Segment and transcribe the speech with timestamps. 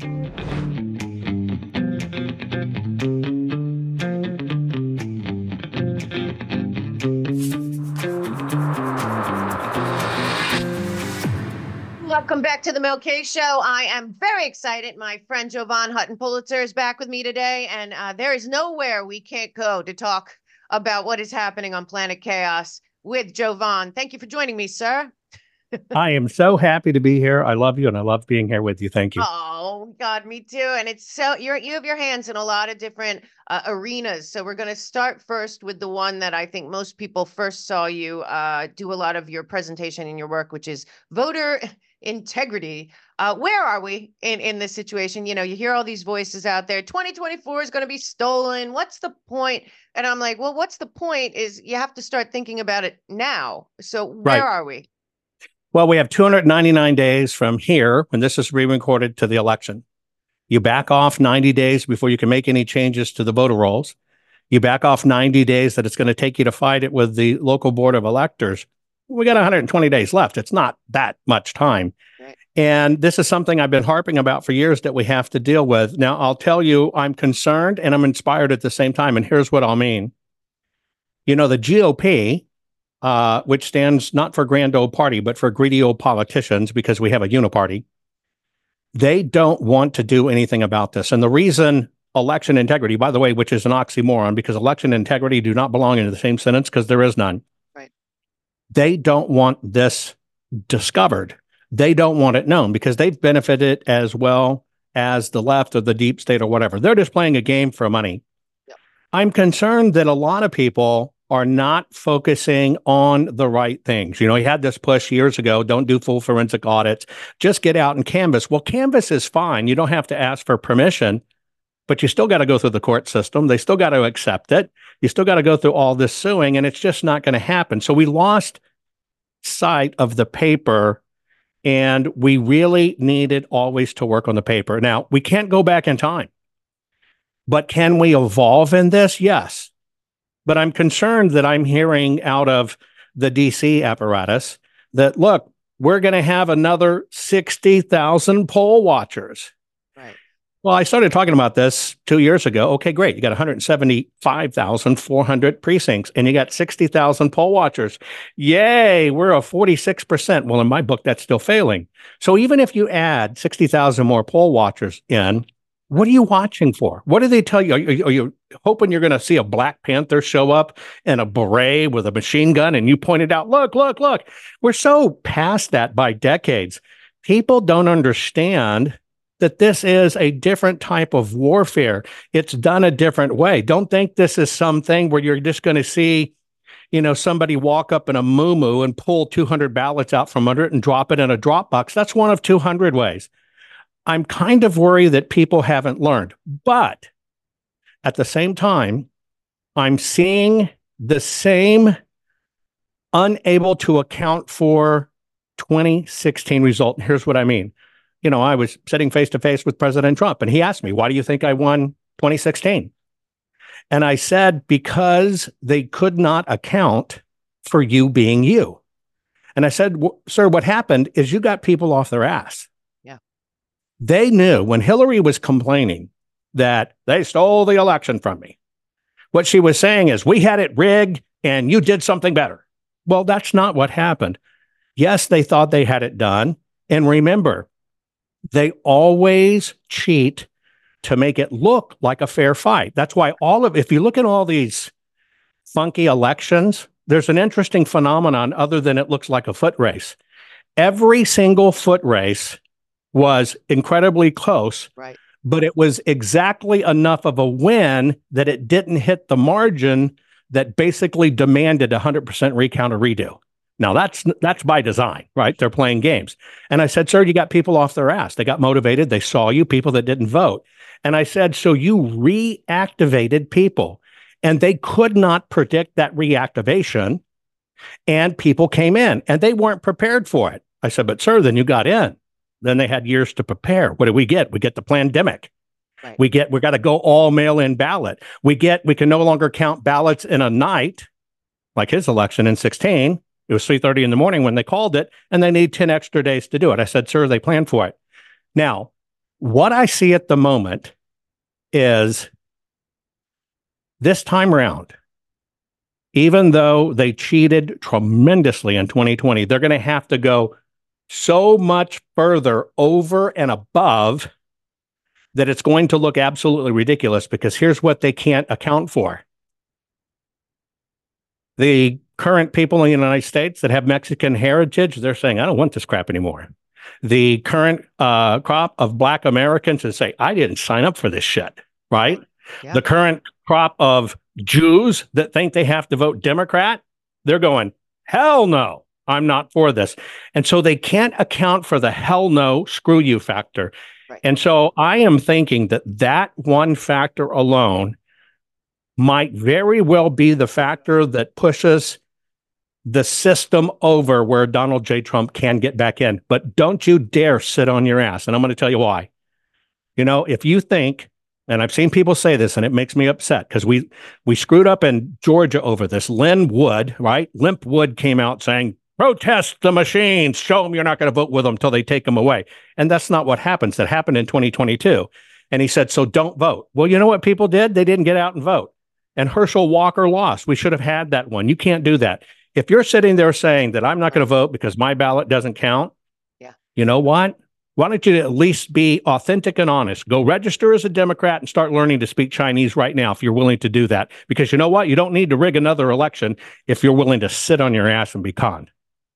[0.00, 0.22] Welcome
[12.40, 13.60] back to the Mel K Show.
[13.62, 14.96] I am very excited.
[14.96, 19.04] My friend Jovan Hutton Pulitzer is back with me today, and uh, there is nowhere
[19.04, 20.30] we can't go to talk
[20.70, 23.92] about what is happening on Planet Chaos with Jovan.
[23.92, 25.12] Thank you for joining me, sir.
[25.94, 27.44] I am so happy to be here.
[27.44, 28.88] I love you, and I love being here with you.
[28.88, 29.22] Thank you.
[29.24, 30.74] Oh God, me too.
[30.78, 34.30] And it's so you're you have your hands in a lot of different uh, arenas.
[34.30, 37.66] So we're going to start first with the one that I think most people first
[37.66, 41.60] saw you uh, do a lot of your presentation and your work, which is voter
[42.02, 42.90] integrity.
[43.18, 45.26] Uh, where are we in in this situation?
[45.26, 46.82] You know, you hear all these voices out there.
[46.82, 48.72] 2024 is going to be stolen.
[48.72, 49.64] What's the point?
[49.94, 51.34] And I'm like, well, what's the point?
[51.34, 53.68] Is you have to start thinking about it now.
[53.80, 54.42] So where right.
[54.42, 54.88] are we?
[55.72, 59.84] Well, we have 299 days from here when this is re-recorded to the election.
[60.48, 63.94] You back off 90 days before you can make any changes to the voter rolls.
[64.48, 67.14] You back off 90 days that it's going to take you to fight it with
[67.14, 68.66] the local board of electors.
[69.06, 70.36] We got 120 days left.
[70.36, 71.94] It's not that much time.
[72.20, 72.36] Right.
[72.56, 75.64] And this is something I've been harping about for years that we have to deal
[75.64, 75.98] with.
[75.98, 79.16] Now, I'll tell you, I'm concerned and I'm inspired at the same time.
[79.16, 80.10] And here's what I'll mean.
[81.26, 82.46] You know, the GOP,
[83.02, 87.10] uh, which stands not for grand old party, but for greedy old politicians, because we
[87.10, 87.84] have a uniparty.
[88.92, 91.12] They don't want to do anything about this.
[91.12, 95.40] And the reason election integrity, by the way, which is an oxymoron, because election integrity
[95.40, 97.42] do not belong in the same sentence because there is none.
[97.74, 97.90] Right.
[98.70, 100.14] They don't want this
[100.68, 101.36] discovered.
[101.70, 105.94] They don't want it known because they've benefited as well as the left or the
[105.94, 106.80] deep state or whatever.
[106.80, 108.22] They're just playing a game for money.
[108.66, 108.76] Yep.
[109.12, 114.20] I'm concerned that a lot of people are not focusing on the right things.
[114.20, 117.06] You know, he had this push years ago don't do full forensic audits,
[117.38, 118.50] just get out and canvass.
[118.50, 119.68] Well, canvass is fine.
[119.68, 121.22] You don't have to ask for permission,
[121.86, 123.46] but you still got to go through the court system.
[123.46, 124.70] They still got to accept it.
[125.00, 127.38] You still got to go through all this suing, and it's just not going to
[127.38, 127.80] happen.
[127.80, 128.60] So we lost
[129.42, 131.02] sight of the paper.
[131.62, 134.80] And we really needed always to work on the paper.
[134.80, 136.30] Now, we can't go back in time,
[137.46, 139.20] but can we evolve in this?
[139.20, 139.70] Yes
[140.46, 142.76] but I'm concerned that I'm hearing out of
[143.14, 144.58] the DC apparatus
[144.94, 149.52] that, look, we're going to have another 60,000 poll watchers.
[149.96, 150.16] Right.
[150.62, 152.74] Well, I started talking about this two years ago.
[152.74, 153.16] Okay, great.
[153.16, 157.98] You got 175,400 precincts and you got 60,000 poll watchers.
[158.36, 160.44] Yay, we're a 46%.
[160.44, 161.88] Well, in my book, that's still failing.
[162.20, 165.46] So even if you add 60,000 more poll watchers in,
[165.88, 167.00] what are you watching for?
[167.06, 167.74] What do they tell you?
[167.74, 168.34] Are you, are you
[168.64, 172.12] hoping you're going to see a Black Panther show up in a beret with a
[172.12, 174.22] machine gun and you pointed out, look, look, look?
[174.62, 176.80] We're so past that by decades.
[177.22, 178.98] People don't understand
[179.40, 182.04] that this is a different type of warfare.
[182.32, 183.62] It's done a different way.
[183.62, 186.34] Don't think this is something where you're just going to see,
[186.90, 190.64] you know, somebody walk up in a moo and pull 200 ballots out from under
[190.64, 191.94] it and drop it in a drop box.
[191.94, 193.30] That's one of 200 ways.
[194.06, 196.34] I'm kind of worried that people haven't learned.
[196.64, 197.08] But
[198.04, 199.08] at the same time,
[199.76, 200.68] I'm seeing
[200.98, 201.96] the same
[203.12, 205.10] unable to account for
[205.58, 206.98] 2016 result.
[206.98, 207.72] And here's what I mean.
[208.22, 210.92] You know, I was sitting face to face with President Trump and he asked me,
[210.92, 212.90] why do you think I won 2016?
[213.90, 217.22] And I said, because they could not account
[217.64, 218.80] for you being you.
[219.56, 219.96] And I said,
[220.28, 222.68] sir, what happened is you got people off their ass.
[223.02, 223.18] Yeah.
[223.98, 226.10] They knew when Hillary was complaining
[226.54, 228.58] that they stole the election from me.
[229.30, 232.66] What she was saying is, we had it rigged and you did something better.
[233.06, 234.38] Well, that's not what happened.
[234.96, 236.56] Yes, they thought they had it done.
[236.88, 237.68] And remember,
[238.52, 240.48] they always cheat
[241.04, 242.94] to make it look like a fair fight.
[242.94, 244.90] That's why all of, if you look at all these
[245.64, 250.16] funky elections, there's an interesting phenomenon other than it looks like a foot race.
[250.76, 252.58] Every single foot race
[253.12, 254.90] was incredibly close.
[254.96, 255.16] Right.
[255.42, 260.16] But it was exactly enough of a win that it didn't hit the margin
[260.50, 263.38] that basically demanded 100% recount or redo.
[263.78, 265.56] Now that's that's by design, right?
[265.56, 266.36] They're playing games.
[266.68, 268.34] And I said, "Sir, you got people off their ass.
[268.34, 269.08] They got motivated.
[269.08, 270.66] They saw you, people that didn't vote."
[271.02, 274.02] And I said, "So you reactivated people,
[274.42, 277.20] and they could not predict that reactivation,
[278.06, 281.56] and people came in, and they weren't prepared for it." I said, "But sir, then
[281.56, 282.16] you got in."
[282.62, 283.92] Then they had years to prepare.
[283.92, 284.52] What do we get?
[284.52, 285.50] We get the pandemic.
[286.02, 286.18] Right.
[286.18, 288.22] We get we got to go all mail in ballot.
[288.42, 291.06] We get we can no longer count ballots in a night,
[291.76, 293.20] like his election in 16.
[293.48, 296.22] It was 3:30 in the morning when they called it, and they need 10 extra
[296.22, 296.80] days to do it.
[296.80, 297.98] I said, sir, they planned for it.
[298.54, 298.92] Now,
[299.40, 300.92] What I see at the moment
[301.72, 302.28] is
[304.00, 304.94] this time around,
[306.12, 310.56] even though they cheated tremendously in 2020, they're going to have to go
[311.12, 314.30] so much further over and above
[315.34, 319.22] that it's going to look absolutely ridiculous because here's what they can't account for.
[321.58, 325.56] The current people in the United States that have Mexican heritage, they're saying, I don't
[325.56, 326.48] want this crap anymore.
[327.02, 331.24] The current uh, crop of Black Americans that say, I didn't sign up for this
[331.24, 331.60] shit,
[331.90, 332.20] right?
[332.62, 332.72] Yeah.
[332.72, 336.82] The current crop of Jews that think they have to vote Democrat,
[337.24, 337.72] they're going,
[338.04, 339.96] hell no, I'm not for this.
[340.34, 343.72] And so they can't account for the hell no, screw you factor.
[344.08, 344.20] Right.
[344.24, 347.96] And so I am thinking that that one factor alone
[348.96, 351.98] might very well be the factor that pushes
[352.84, 355.00] the system over where Donald J.
[355.02, 356.20] Trump can get back in.
[356.28, 358.26] But don't you dare sit on your ass.
[358.26, 359.10] And I'm going to tell you why.
[359.96, 361.10] You know, if you think
[361.50, 363.90] and I've seen people say this, and it makes me upset because we
[364.24, 366.08] we screwed up in Georgia over this.
[366.08, 367.28] Lin Wood, right?
[367.34, 370.36] Limp Wood came out saying, "Protest the machines.
[370.36, 372.44] Show them you're not going to vote with them until they take them away."
[372.76, 373.76] And that's not what happens.
[373.76, 375.08] That happened in 2022.
[375.50, 377.74] And he said, "So don't vote." Well, you know what people did?
[377.74, 378.72] They didn't get out and vote.
[379.16, 380.46] And Herschel Walker lost.
[380.46, 381.48] We should have had that one.
[381.48, 382.24] You can't do that.
[382.54, 385.54] If you're sitting there saying that I'm not going to vote because my ballot doesn't
[385.54, 385.92] count,
[386.38, 386.52] yeah.
[386.76, 387.38] You know what?
[387.80, 390.06] why don't you at least be authentic and honest?
[390.06, 393.32] Go register as a Democrat and start learning to speak Chinese right now if you're
[393.32, 394.10] willing to do that.
[394.28, 394.88] Because you know what?
[394.88, 396.36] You don't need to rig another election
[396.66, 398.70] if you're willing to sit on your ass and be conned.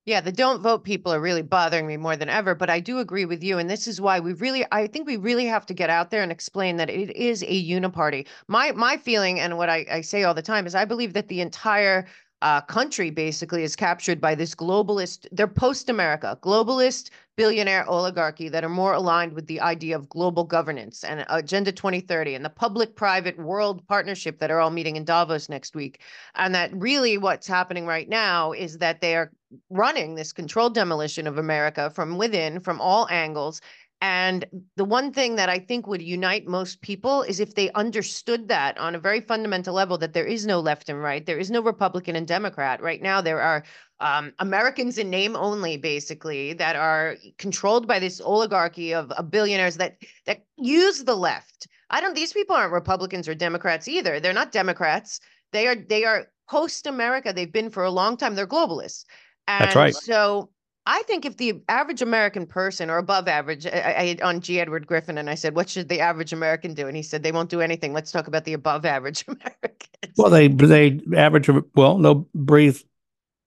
[0.06, 2.98] Yeah, the don't vote people are really bothering me more than ever, but I do
[2.98, 3.58] agree with you.
[3.58, 6.22] And this is why we really, I think we really have to get out there
[6.22, 8.26] and explain that it is a uniparty.
[8.46, 11.28] My my feeling and what I, I say all the time is I believe that
[11.28, 12.06] the entire
[12.42, 18.62] uh, country basically is captured by this globalist, they're post America, globalist billionaire oligarchy that
[18.62, 22.94] are more aligned with the idea of global governance and Agenda 2030 and the public
[22.94, 26.00] private world partnership that are all meeting in Davos next week.
[26.34, 29.32] And that really what's happening right now is that they are
[29.70, 33.60] running this controlled demolition of America from within, from all angles.
[34.00, 34.44] And
[34.76, 38.76] the one thing that I think would unite most people is if they understood that
[38.76, 41.62] on a very fundamental level that there is no left and right, there is no
[41.62, 42.82] Republican and Democrat.
[42.82, 43.64] Right now, there are
[44.00, 49.78] um, Americans in name only, basically, that are controlled by this oligarchy of, of billionaires
[49.78, 49.96] that
[50.26, 51.66] that use the left.
[51.88, 52.14] I don't.
[52.14, 54.20] These people aren't Republicans or Democrats either.
[54.20, 55.20] They're not Democrats.
[55.52, 55.76] They are.
[55.76, 57.32] They are post America.
[57.32, 58.34] They've been for a long time.
[58.34, 59.06] They're globalists.
[59.46, 59.94] And That's right.
[59.94, 60.50] So
[60.86, 64.60] I think if the average American person or above average, I, I on G.
[64.60, 67.32] Edward Griffin, and I said, "What should the average American do?" And he said, "They
[67.32, 67.92] won't do anything.
[67.92, 71.48] Let's talk about the above average Americans." Well, they they average.
[71.74, 72.78] Well, they'll breathe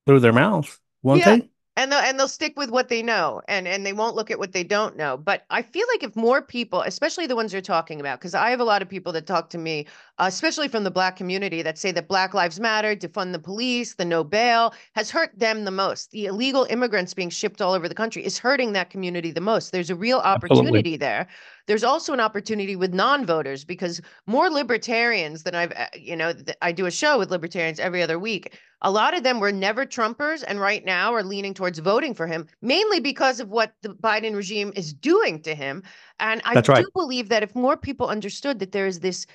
[0.07, 1.37] through their mouth, won't yeah.
[1.37, 1.49] they?
[1.77, 4.39] And they'll and they'll stick with what they know and and they won't look at
[4.39, 5.15] what they don't know.
[5.15, 8.49] But i feel like if more people especially the ones you're talking about because i
[8.49, 9.85] have a lot of people that talk to me
[10.17, 13.93] uh, especially from the black community that say that black lives matter defund the police
[13.95, 16.11] the no bail has hurt them the most.
[16.11, 19.71] The illegal immigrants being shipped all over the country is hurting that community the most.
[19.71, 20.97] There's a real opportunity Absolutely.
[20.97, 21.27] there
[21.67, 26.71] there's also an opportunity with non-voters because more libertarians than I've, uh, you know, I
[26.71, 28.57] do a show with libertarians every other week.
[28.81, 32.25] A lot of them were never Trumpers and right now are leaning towards voting for
[32.25, 35.83] him, mainly because of what the Biden regime is doing to him.
[36.19, 36.85] And I That's do right.
[36.93, 39.25] believe that if more people understood that there is this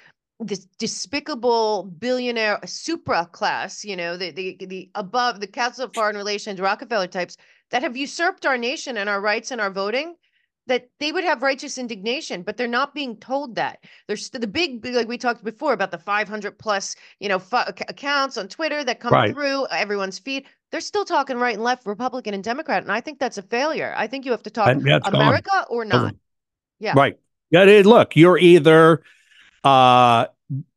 [0.41, 6.17] this despicable billionaire supra class, you know, the the the above the Council of Foreign
[6.17, 7.37] Relations Rockefeller types
[7.71, 10.15] that have usurped our nation and our rights and our voting,
[10.73, 13.85] that they would have righteous indignation, but they're not being told that.
[14.09, 18.49] There's the big, like we talked before about the 500 plus, you know, accounts on
[18.49, 19.35] Twitter that come right.
[19.35, 20.47] through everyone's feed.
[20.71, 23.93] They're still talking right and left, Republican and Democrat, and I think that's a failure.
[23.95, 25.65] I think you have to talk yeah, America gone.
[25.69, 26.15] or not.
[26.79, 26.95] Yeah.
[26.97, 27.19] Right.
[27.51, 27.83] Yeah.
[27.85, 29.03] Look, you're either
[29.65, 30.29] uh,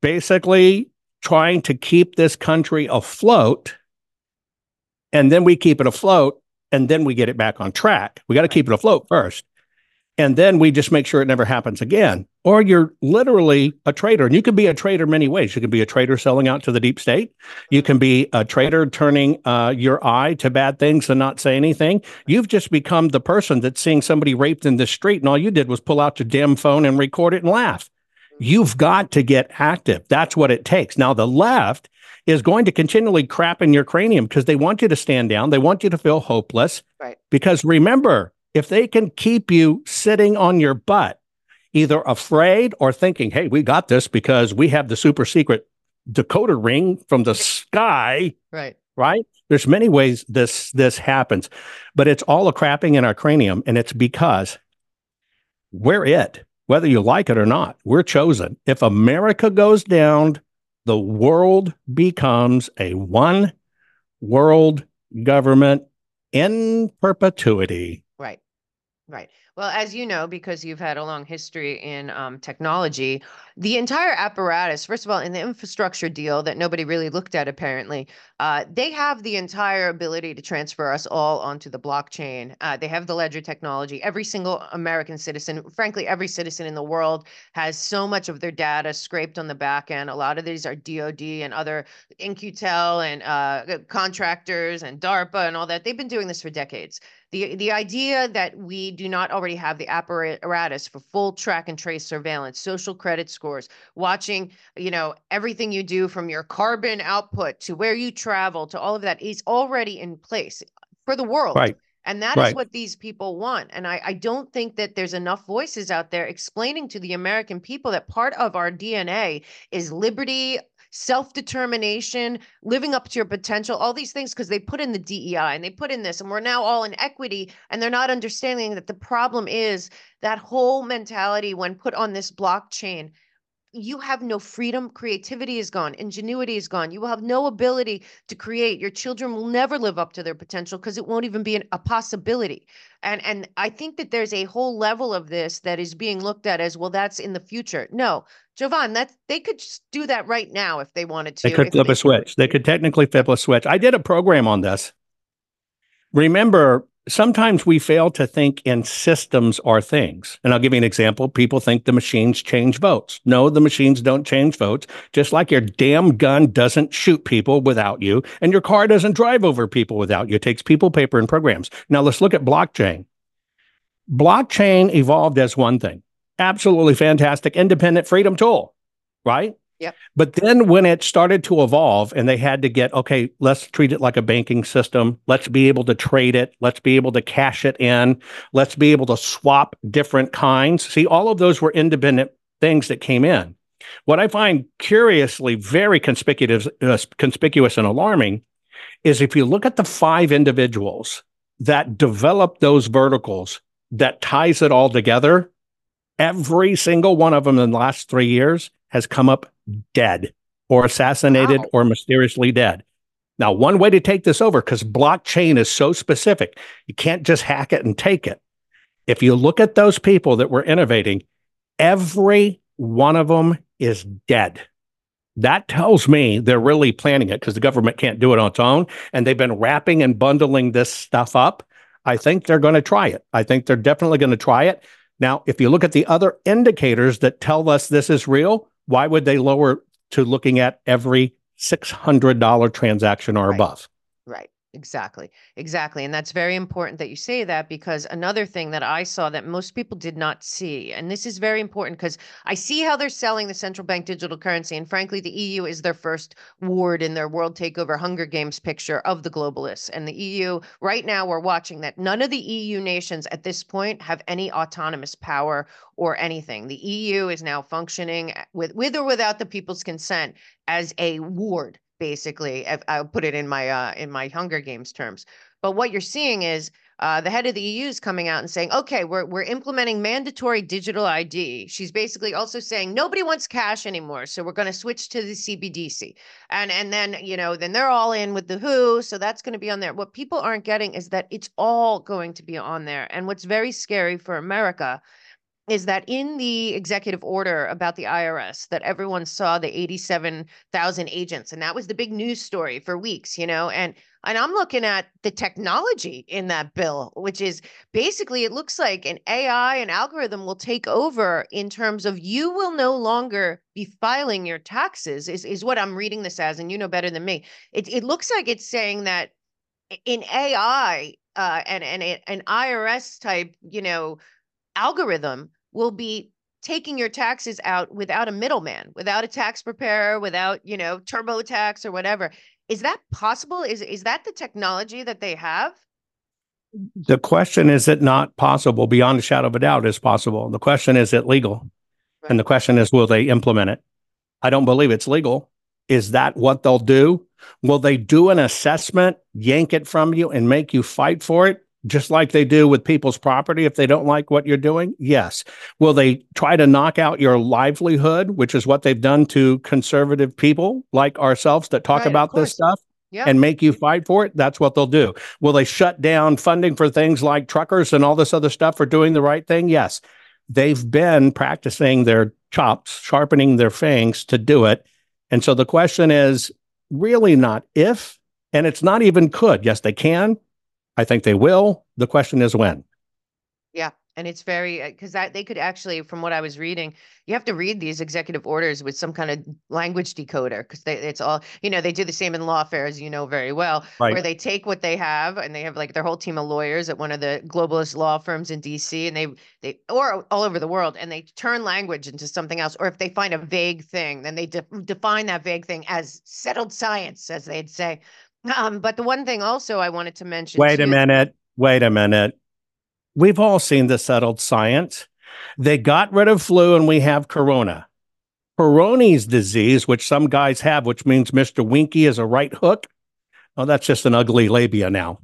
[0.02, 0.90] basically
[1.22, 3.78] trying to keep this country afloat,
[5.14, 6.42] and then we keep it afloat,
[6.74, 8.22] and then we get it back on track.
[8.28, 9.46] We got to keep it afloat first
[10.18, 12.26] and then we just make sure it never happens again.
[12.44, 15.56] Or you're literally a traitor, And you can be a traitor many ways.
[15.56, 17.34] You can be a traitor selling out to the deep state.
[17.70, 21.58] You can be a traitor turning uh, your eye to bad things and not say
[21.58, 22.02] anything.
[22.28, 25.52] You've just become the person that's seeing somebody raped in the street, and all you
[25.52, 27.90] did was pull out your damn phone and record it and laugh.
[28.40, 30.08] You've got to get active.
[30.08, 30.98] That's what it takes.
[30.98, 31.90] Now, the left
[32.26, 35.52] is going to continually crap in your cranium because they want you to stand down.
[35.52, 36.84] They want you to feel hopeless.
[37.00, 37.18] Right.
[37.30, 41.22] Because remember, if they can keep you sitting on your butt,
[41.74, 45.68] either afraid or thinking, hey, we got this because we have the super secret
[46.10, 48.34] decoder ring from the sky.
[48.52, 48.78] Right.
[48.96, 49.26] Right.
[49.50, 51.50] There's many ways this this happens,
[51.96, 54.58] but it's all a crapping in our cranium, and it's because
[55.74, 56.46] we're it.
[56.68, 57.78] whether you like it or not.
[57.84, 58.58] We're chosen.
[58.66, 60.40] If America goes down,
[60.86, 63.54] the world becomes a one
[64.22, 64.86] world
[65.24, 65.84] government
[66.32, 68.05] in perpetuity.
[69.08, 69.30] Right.
[69.56, 73.22] Well, as you know, because you've had a long history in um, technology,
[73.56, 77.48] the entire apparatus, first of all, in the infrastructure deal that nobody really looked at,
[77.48, 78.08] apparently,
[78.40, 82.56] uh, they have the entire ability to transfer us all onto the blockchain.
[82.62, 84.02] Uh, they have the ledger technology.
[84.02, 88.52] Every single American citizen, frankly, every citizen in the world has so much of their
[88.52, 90.10] data scraped on the back end.
[90.10, 91.86] A lot of these are DoD and other
[92.18, 95.84] In-Q-Tel and uh, contractors and DARPA and all that.
[95.84, 97.00] They've been doing this for decades.
[97.36, 101.78] The, the idea that we do not already have the apparatus for full track and
[101.78, 107.60] trace surveillance, social credit scores, watching, you know, everything you do from your carbon output
[107.60, 110.64] to where you travel to all of that is already in place
[111.04, 111.58] for the world.
[111.58, 111.76] Right.
[112.06, 112.48] And that right.
[112.48, 113.72] is what these people want.
[113.74, 117.60] And I, I don't think that there's enough voices out there explaining to the American
[117.60, 120.60] people that part of our DNA is liberty,
[120.96, 125.00] self determination, living up to your potential, all these things, because they put in the
[125.00, 127.52] DEI and they put in this, and we're now all in equity.
[127.70, 129.90] And they're not understanding that the problem is
[130.22, 133.12] that whole mentality, when put on this blockchain,
[133.76, 134.90] you have no freedom.
[134.90, 135.94] Creativity is gone.
[135.96, 136.92] Ingenuity is gone.
[136.92, 138.80] You will have no ability to create.
[138.80, 141.64] Your children will never live up to their potential because it won't even be an,
[141.72, 142.66] a possibility.
[143.04, 146.46] And and I think that there's a whole level of this that is being looked
[146.46, 146.90] at as well.
[146.90, 147.88] That's in the future.
[147.92, 151.50] No, Jovan, that they could just do that right now if they wanted to.
[151.50, 152.36] They could flip they a switch.
[152.36, 153.66] They could technically flip a switch.
[153.66, 154.94] I did a program on this.
[156.14, 160.40] Remember, sometimes we fail to think in systems or things.
[160.44, 161.30] And I'll give you an example.
[161.30, 163.22] People think the machines change votes.
[163.26, 164.88] No, the machines don't change votes.
[165.14, 169.44] Just like your damn gun doesn't shoot people without you, and your car doesn't drive
[169.44, 170.36] over people without you.
[170.36, 171.70] It takes people, paper, and programs.
[171.90, 173.06] Now let's look at blockchain.
[174.12, 176.04] Blockchain evolved as one thing.
[176.38, 178.76] Absolutely fantastic, independent freedom tool,
[179.24, 179.56] right?
[179.80, 179.96] Yep.
[180.16, 183.92] But then when it started to evolve and they had to get, okay, let's treat
[183.92, 185.20] it like a banking system.
[185.28, 186.56] Let's be able to trade it.
[186.62, 188.22] Let's be able to cash it in.
[188.54, 190.88] Let's be able to swap different kinds.
[190.88, 193.56] See, all of those were independent things that came in.
[194.06, 198.44] What I find curiously very conspicuous, uh, conspicuous and alarming
[199.04, 201.24] is if you look at the five individuals
[201.60, 205.52] that developed those verticals that ties it all together,
[206.18, 209.52] every single one of them in the last three years has come up
[209.94, 210.34] dead
[210.70, 211.70] or assassinated wow.
[211.74, 212.84] or mysteriously dead.
[213.38, 217.44] Now, one way to take this over, because blockchain is so specific, you can't just
[217.44, 218.42] hack it and take it.
[219.08, 221.24] If you look at those people that were innovating,
[221.78, 224.62] every one of them is dead.
[225.38, 228.60] That tells me they're really planning it because the government can't do it on its
[228.60, 228.88] own.
[229.12, 231.64] And they've been wrapping and bundling this stuff up.
[232.06, 233.26] I think they're going to try it.
[233.34, 234.84] I think they're definitely going to try it.
[235.20, 239.08] Now, if you look at the other indicators that tell us this is real, why
[239.08, 243.56] would they lower to looking at every $600 transaction or right.
[243.56, 243.90] above?
[244.26, 244.50] Right.
[244.76, 245.32] Exactly.
[245.56, 246.04] Exactly.
[246.04, 249.48] And that's very important that you say that because another thing that I saw that
[249.48, 253.08] most people did not see, and this is very important because I see how they're
[253.08, 254.76] selling the central bank digital currency.
[254.76, 259.00] And frankly, the EU is their first ward in their world takeover Hunger Games picture
[259.00, 259.90] of the globalists.
[259.94, 263.64] And the EU, right now, we're watching that none of the EU nations at this
[263.64, 266.68] point have any autonomous power or anything.
[266.68, 270.36] The EU is now functioning eh, with, with or without the people's consent
[270.68, 272.66] as a ward basically.
[272.88, 275.26] I'll put it in my uh, in my Hunger Games terms.
[275.62, 278.50] But what you're seeing is uh, the head of the EU is coming out and
[278.50, 283.86] saying, "Okay, we're we're implementing mandatory digital ID." She's basically also saying nobody wants cash
[283.86, 286.16] anymore, so we're going to switch to the CBDC.
[286.50, 289.54] And and then you know then they're all in with the WHO, so that's going
[289.54, 289.94] to be on there.
[289.94, 293.08] What people aren't getting is that it's all going to be on there.
[293.10, 295.02] And what's very scary for America
[295.68, 301.52] is that in the executive order about the IRS that everyone saw the 87,000 agents
[301.52, 303.96] and that was the big news story for weeks, you know, and
[304.28, 307.62] and I'm looking at the technology in that bill, which is
[307.94, 312.52] basically it looks like an AI an algorithm will take over in terms of you
[312.52, 316.72] will no longer be filing your taxes is is what I'm reading this as and
[316.72, 317.46] you know better than me.
[317.72, 319.32] It it looks like it's saying that
[320.06, 324.18] in AI uh, and and an IRS type, you know,
[324.76, 326.32] algorithm will be
[326.64, 331.86] taking your taxes out without a middleman, without a tax preparer, without, you know, TurboTax
[331.86, 332.32] or whatever.
[332.68, 333.62] Is that possible?
[333.62, 335.74] Is is that the technology that they have?
[336.96, 340.50] The question is it not possible beyond a shadow of a doubt is possible.
[340.50, 341.70] The question is it legal?
[342.24, 342.32] Right.
[342.32, 343.84] And the question is will they implement it?
[344.42, 345.52] I don't believe it's legal.
[345.88, 347.26] Is that what they'll do?
[347.62, 351.65] Will they do an assessment, yank it from you and make you fight for it?
[351.88, 354.94] Just like they do with people's property if they don't like what you're doing?
[355.00, 355.44] Yes.
[355.80, 360.36] Will they try to knock out your livelihood, which is what they've done to conservative
[360.36, 362.80] people like ourselves that talk Right, about this stuff?
[363.12, 363.26] Yeah.
[363.28, 365.14] and make you fight for it, that's what they'll do.
[365.40, 368.86] Will they shut down funding for things like truckers and all this other stuff for
[368.86, 369.70] doing the right thing?
[369.70, 370.02] Yes.
[370.50, 374.86] They've been practicing their chops, sharpening their fangs to do it.
[375.32, 376.52] And so the question is
[376.90, 378.20] really not if,
[378.52, 379.64] and it's not even could.
[379.64, 380.36] Yes, they can.
[380.98, 381.86] I think they will.
[381.98, 382.84] The question is when.
[383.74, 386.94] Yeah, and it's very uh, because that they could actually, from what I was reading,
[387.28, 390.94] you have to read these executive orders with some kind of language decoder because they
[390.94, 393.86] it's all you know they do the same in lawfare as you know very well,
[394.14, 396.88] where they take what they have and they have like their whole team of lawyers
[396.88, 399.08] at one of the globalist law firms in D.C.
[399.08, 399.28] and they
[399.62, 402.98] they or all over the world and they turn language into something else, or if
[402.98, 407.30] they find a vague thing, then they de- define that vague thing as settled science,
[407.30, 408.00] as they'd say.
[408.56, 410.60] Um, but the one thing also I wanted to mention.
[410.60, 411.36] Wait a minute.
[411.58, 412.38] Wait a minute.
[413.16, 415.08] We've all seen the settled science.
[415.58, 417.88] They got rid of flu and we have corona.
[418.60, 421.66] Peyronie's disease, which some guys have, which means Mr.
[421.66, 422.88] Winky is a right hook.
[423.58, 425.20] Oh, that's just an ugly labia now.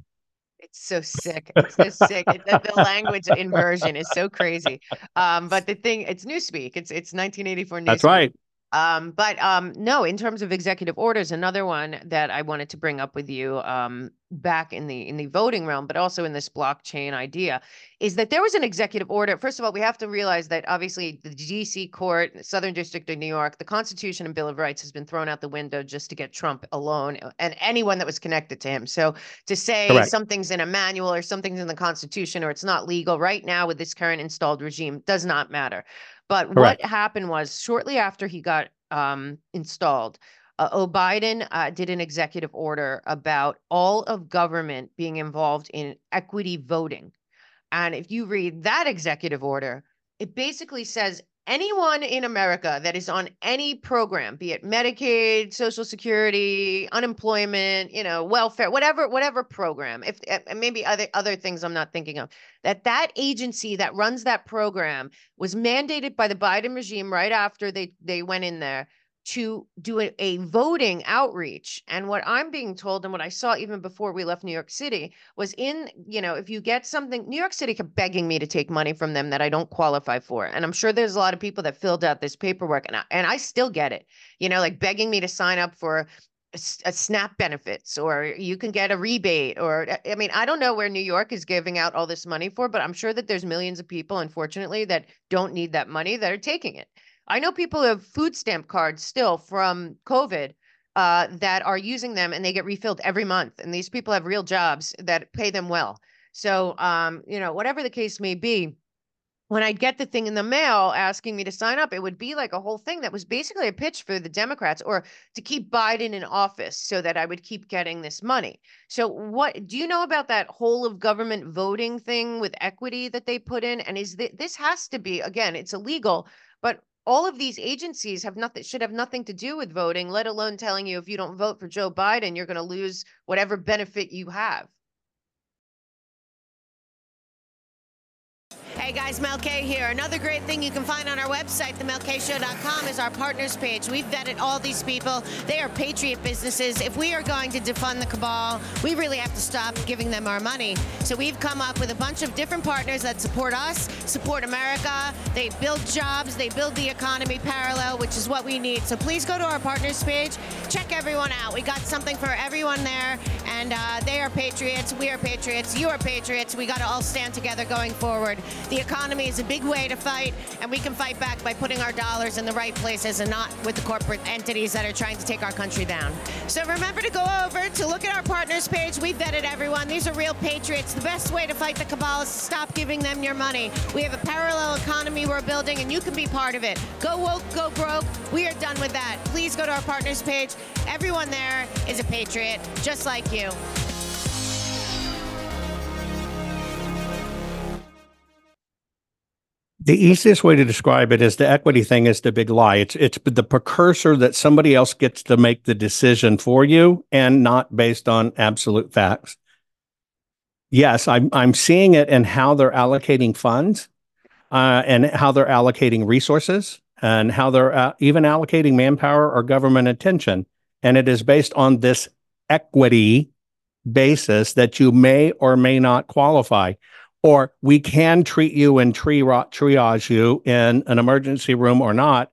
[0.59, 1.51] It's so sick.
[1.55, 2.25] It's so sick.
[2.27, 4.79] It- the, the language inversion is so crazy.
[5.15, 6.71] Um, but the thing, it's Newspeak.
[6.75, 7.85] It's it's 1984 Newspeak.
[7.85, 8.33] That's right.
[8.73, 12.77] Um, but um, no, in terms of executive orders, another one that I wanted to
[12.77, 16.31] bring up with you um, back in the in the voting realm, but also in
[16.31, 17.61] this blockchain idea,
[17.99, 19.37] is that there was an executive order.
[19.37, 21.89] First of all, we have to realize that obviously the D.C.
[21.89, 25.27] Court, Southern District of New York, the Constitution and Bill of Rights has been thrown
[25.27, 28.69] out the window just to get Trump alone uh, and anyone that was connected to
[28.69, 28.87] him.
[28.87, 29.15] So
[29.47, 30.09] to say Correct.
[30.09, 33.67] something's in a manual or something's in the Constitution or it's not legal right now
[33.67, 35.83] with this current installed regime does not matter.
[36.31, 36.81] But Correct.
[36.81, 40.17] what happened was shortly after he got um, installed,
[40.59, 40.88] uh, O.
[40.88, 47.11] Biden uh, did an executive order about all of government being involved in equity voting.
[47.73, 49.83] And if you read that executive order,
[50.19, 55.83] it basically says anyone in America that is on any program, be it Medicaid, Social
[55.83, 61.63] Security, unemployment, you know, welfare, whatever, whatever program, if eh, and maybe other other things
[61.63, 62.29] I'm not thinking of,
[62.63, 67.72] that that agency that runs that program was mandated by the Biden regime right after
[67.72, 68.87] they they went in there
[69.24, 71.84] to do a, a voting outreach.
[71.88, 74.70] And what I'm being told, and what I saw even before we left New York
[74.70, 78.40] City, was in, you know, if you get something, New York City kept begging me
[78.40, 80.46] to take money from them that I don't qualify for.
[80.46, 83.03] And I'm sure there's a lot of people that filled out this paperwork and I,
[83.12, 84.05] and I still get it,
[84.40, 86.07] you know, like begging me to sign up for
[86.53, 90.60] a, a SNAP benefits or you can get a rebate or, I mean, I don't
[90.60, 93.27] know where New York is giving out all this money for, but I'm sure that
[93.27, 96.88] there's millions of people, unfortunately, that don't need that money that are taking it.
[97.27, 100.53] I know people have food stamp cards still from COVID
[100.96, 103.60] uh, that are using them and they get refilled every month.
[103.60, 106.00] And these people have real jobs that pay them well.
[106.34, 108.75] So, um, you know, whatever the case may be,
[109.51, 112.18] when I'd get the thing in the mail asking me to sign up, it would
[112.18, 115.03] be like a whole thing that was basically a pitch for the Democrats or
[115.36, 118.62] to keep Biden in office so that I would keep getting this money.
[118.88, 123.25] So, what do you know about that whole of government voting thing with equity that
[123.25, 123.81] they put in?
[123.81, 126.27] And is that this has to be again, it's illegal,
[126.62, 130.27] but all of these agencies have nothing should have nothing to do with voting, let
[130.27, 133.57] alone telling you if you don't vote for Joe Biden, you're going to lose whatever
[133.57, 134.68] benefit you have.
[138.81, 139.89] Hey guys, Mel K here.
[139.89, 143.87] Another great thing you can find on our website, themelkshow.com, is our partners page.
[143.87, 145.22] We've vetted all these people.
[145.46, 146.81] They are patriot businesses.
[146.81, 150.25] If we are going to defund the cabal, we really have to stop giving them
[150.25, 150.75] our money.
[151.01, 155.13] So we've come up with a bunch of different partners that support us, support America.
[155.35, 158.81] They build jobs, they build the economy parallel, which is what we need.
[158.81, 160.31] So please go to our partners page,
[160.70, 161.53] check everyone out.
[161.53, 164.91] We got something for everyone there, and uh, they are patriots.
[164.96, 165.77] We are patriots.
[165.77, 166.55] You are patriots.
[166.55, 168.39] We got to all stand together going forward.
[168.72, 171.81] The economy is a big way to fight, and we can fight back by putting
[171.81, 175.18] our dollars in the right places and not with the corporate entities that are trying
[175.18, 176.14] to take our country down.
[176.48, 178.98] So remember to go over to look at our partners page.
[178.98, 179.90] We vetted everyone.
[179.90, 180.94] These are real patriots.
[180.94, 183.74] The best way to fight the cabal is to stop giving them your money.
[183.94, 186.79] We have a parallel economy we're building, and you can be part of it.
[187.01, 188.05] Go woke, go broke.
[188.31, 189.18] We are done with that.
[189.25, 190.51] Please go to our partners page.
[190.88, 193.50] Everyone there is a patriot, just like you.
[199.83, 202.75] The easiest way to describe it is the equity thing is the big lie.
[202.75, 207.41] It's it's the precursor that somebody else gets to make the decision for you and
[207.41, 209.37] not based on absolute facts.
[210.70, 213.89] Yes, I'm I'm seeing it in how they're allocating funds,
[214.51, 219.87] uh, and how they're allocating resources, and how they're uh, even allocating manpower or government
[219.87, 220.46] attention,
[220.83, 222.07] and it is based on this
[222.51, 223.31] equity
[223.91, 226.74] basis that you may or may not qualify.
[227.24, 232.31] Or we can treat you and triage you in an emergency room or not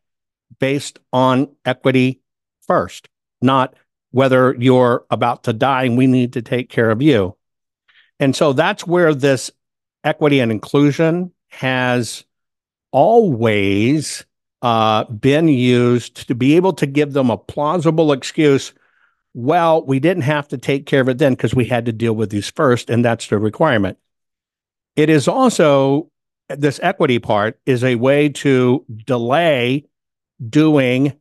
[0.59, 2.20] based on equity
[2.66, 3.09] first,
[3.42, 3.74] not
[4.11, 7.37] whether you're about to die and we need to take care of you.
[8.18, 9.51] And so that's where this
[10.05, 12.24] equity and inclusion has
[12.90, 14.24] always
[14.62, 18.72] uh, been used to be able to give them a plausible excuse.
[19.35, 22.14] Well, we didn't have to take care of it then because we had to deal
[22.14, 23.98] with these first, and that's the requirement.
[24.98, 26.11] It is also
[26.48, 29.84] this equity part is a way to delay
[30.50, 31.12] doing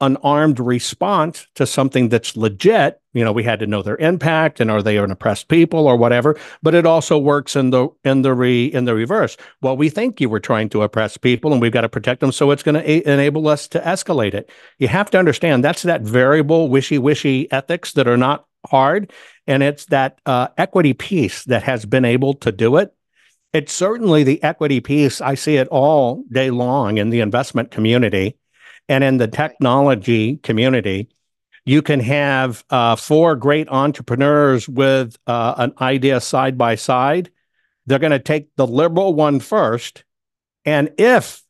[0.00, 3.00] an armed response to something that's legit.
[3.12, 5.96] You know, we had to know their impact and are they an oppressed people or
[5.96, 6.38] whatever.
[6.62, 9.36] But it also works in the in the re in the reverse.
[9.60, 12.30] Well, we think you were trying to oppress people, and we've got to protect them,
[12.30, 14.48] so it's going to a- enable us to escalate it.
[14.78, 19.12] You have to understand that's that variable, wishy wishy ethics that are not hard,
[19.48, 22.94] and it's that uh, equity piece that has been able to do it.
[23.52, 25.20] It's certainly the equity piece.
[25.20, 28.36] I see it all day long in the investment community
[28.90, 31.08] and in the technology community,
[31.64, 37.30] you can have uh, four great entrepreneurs with uh, an idea side by side.
[37.86, 40.02] They're going to take the liberal one first.
[40.64, 41.42] And if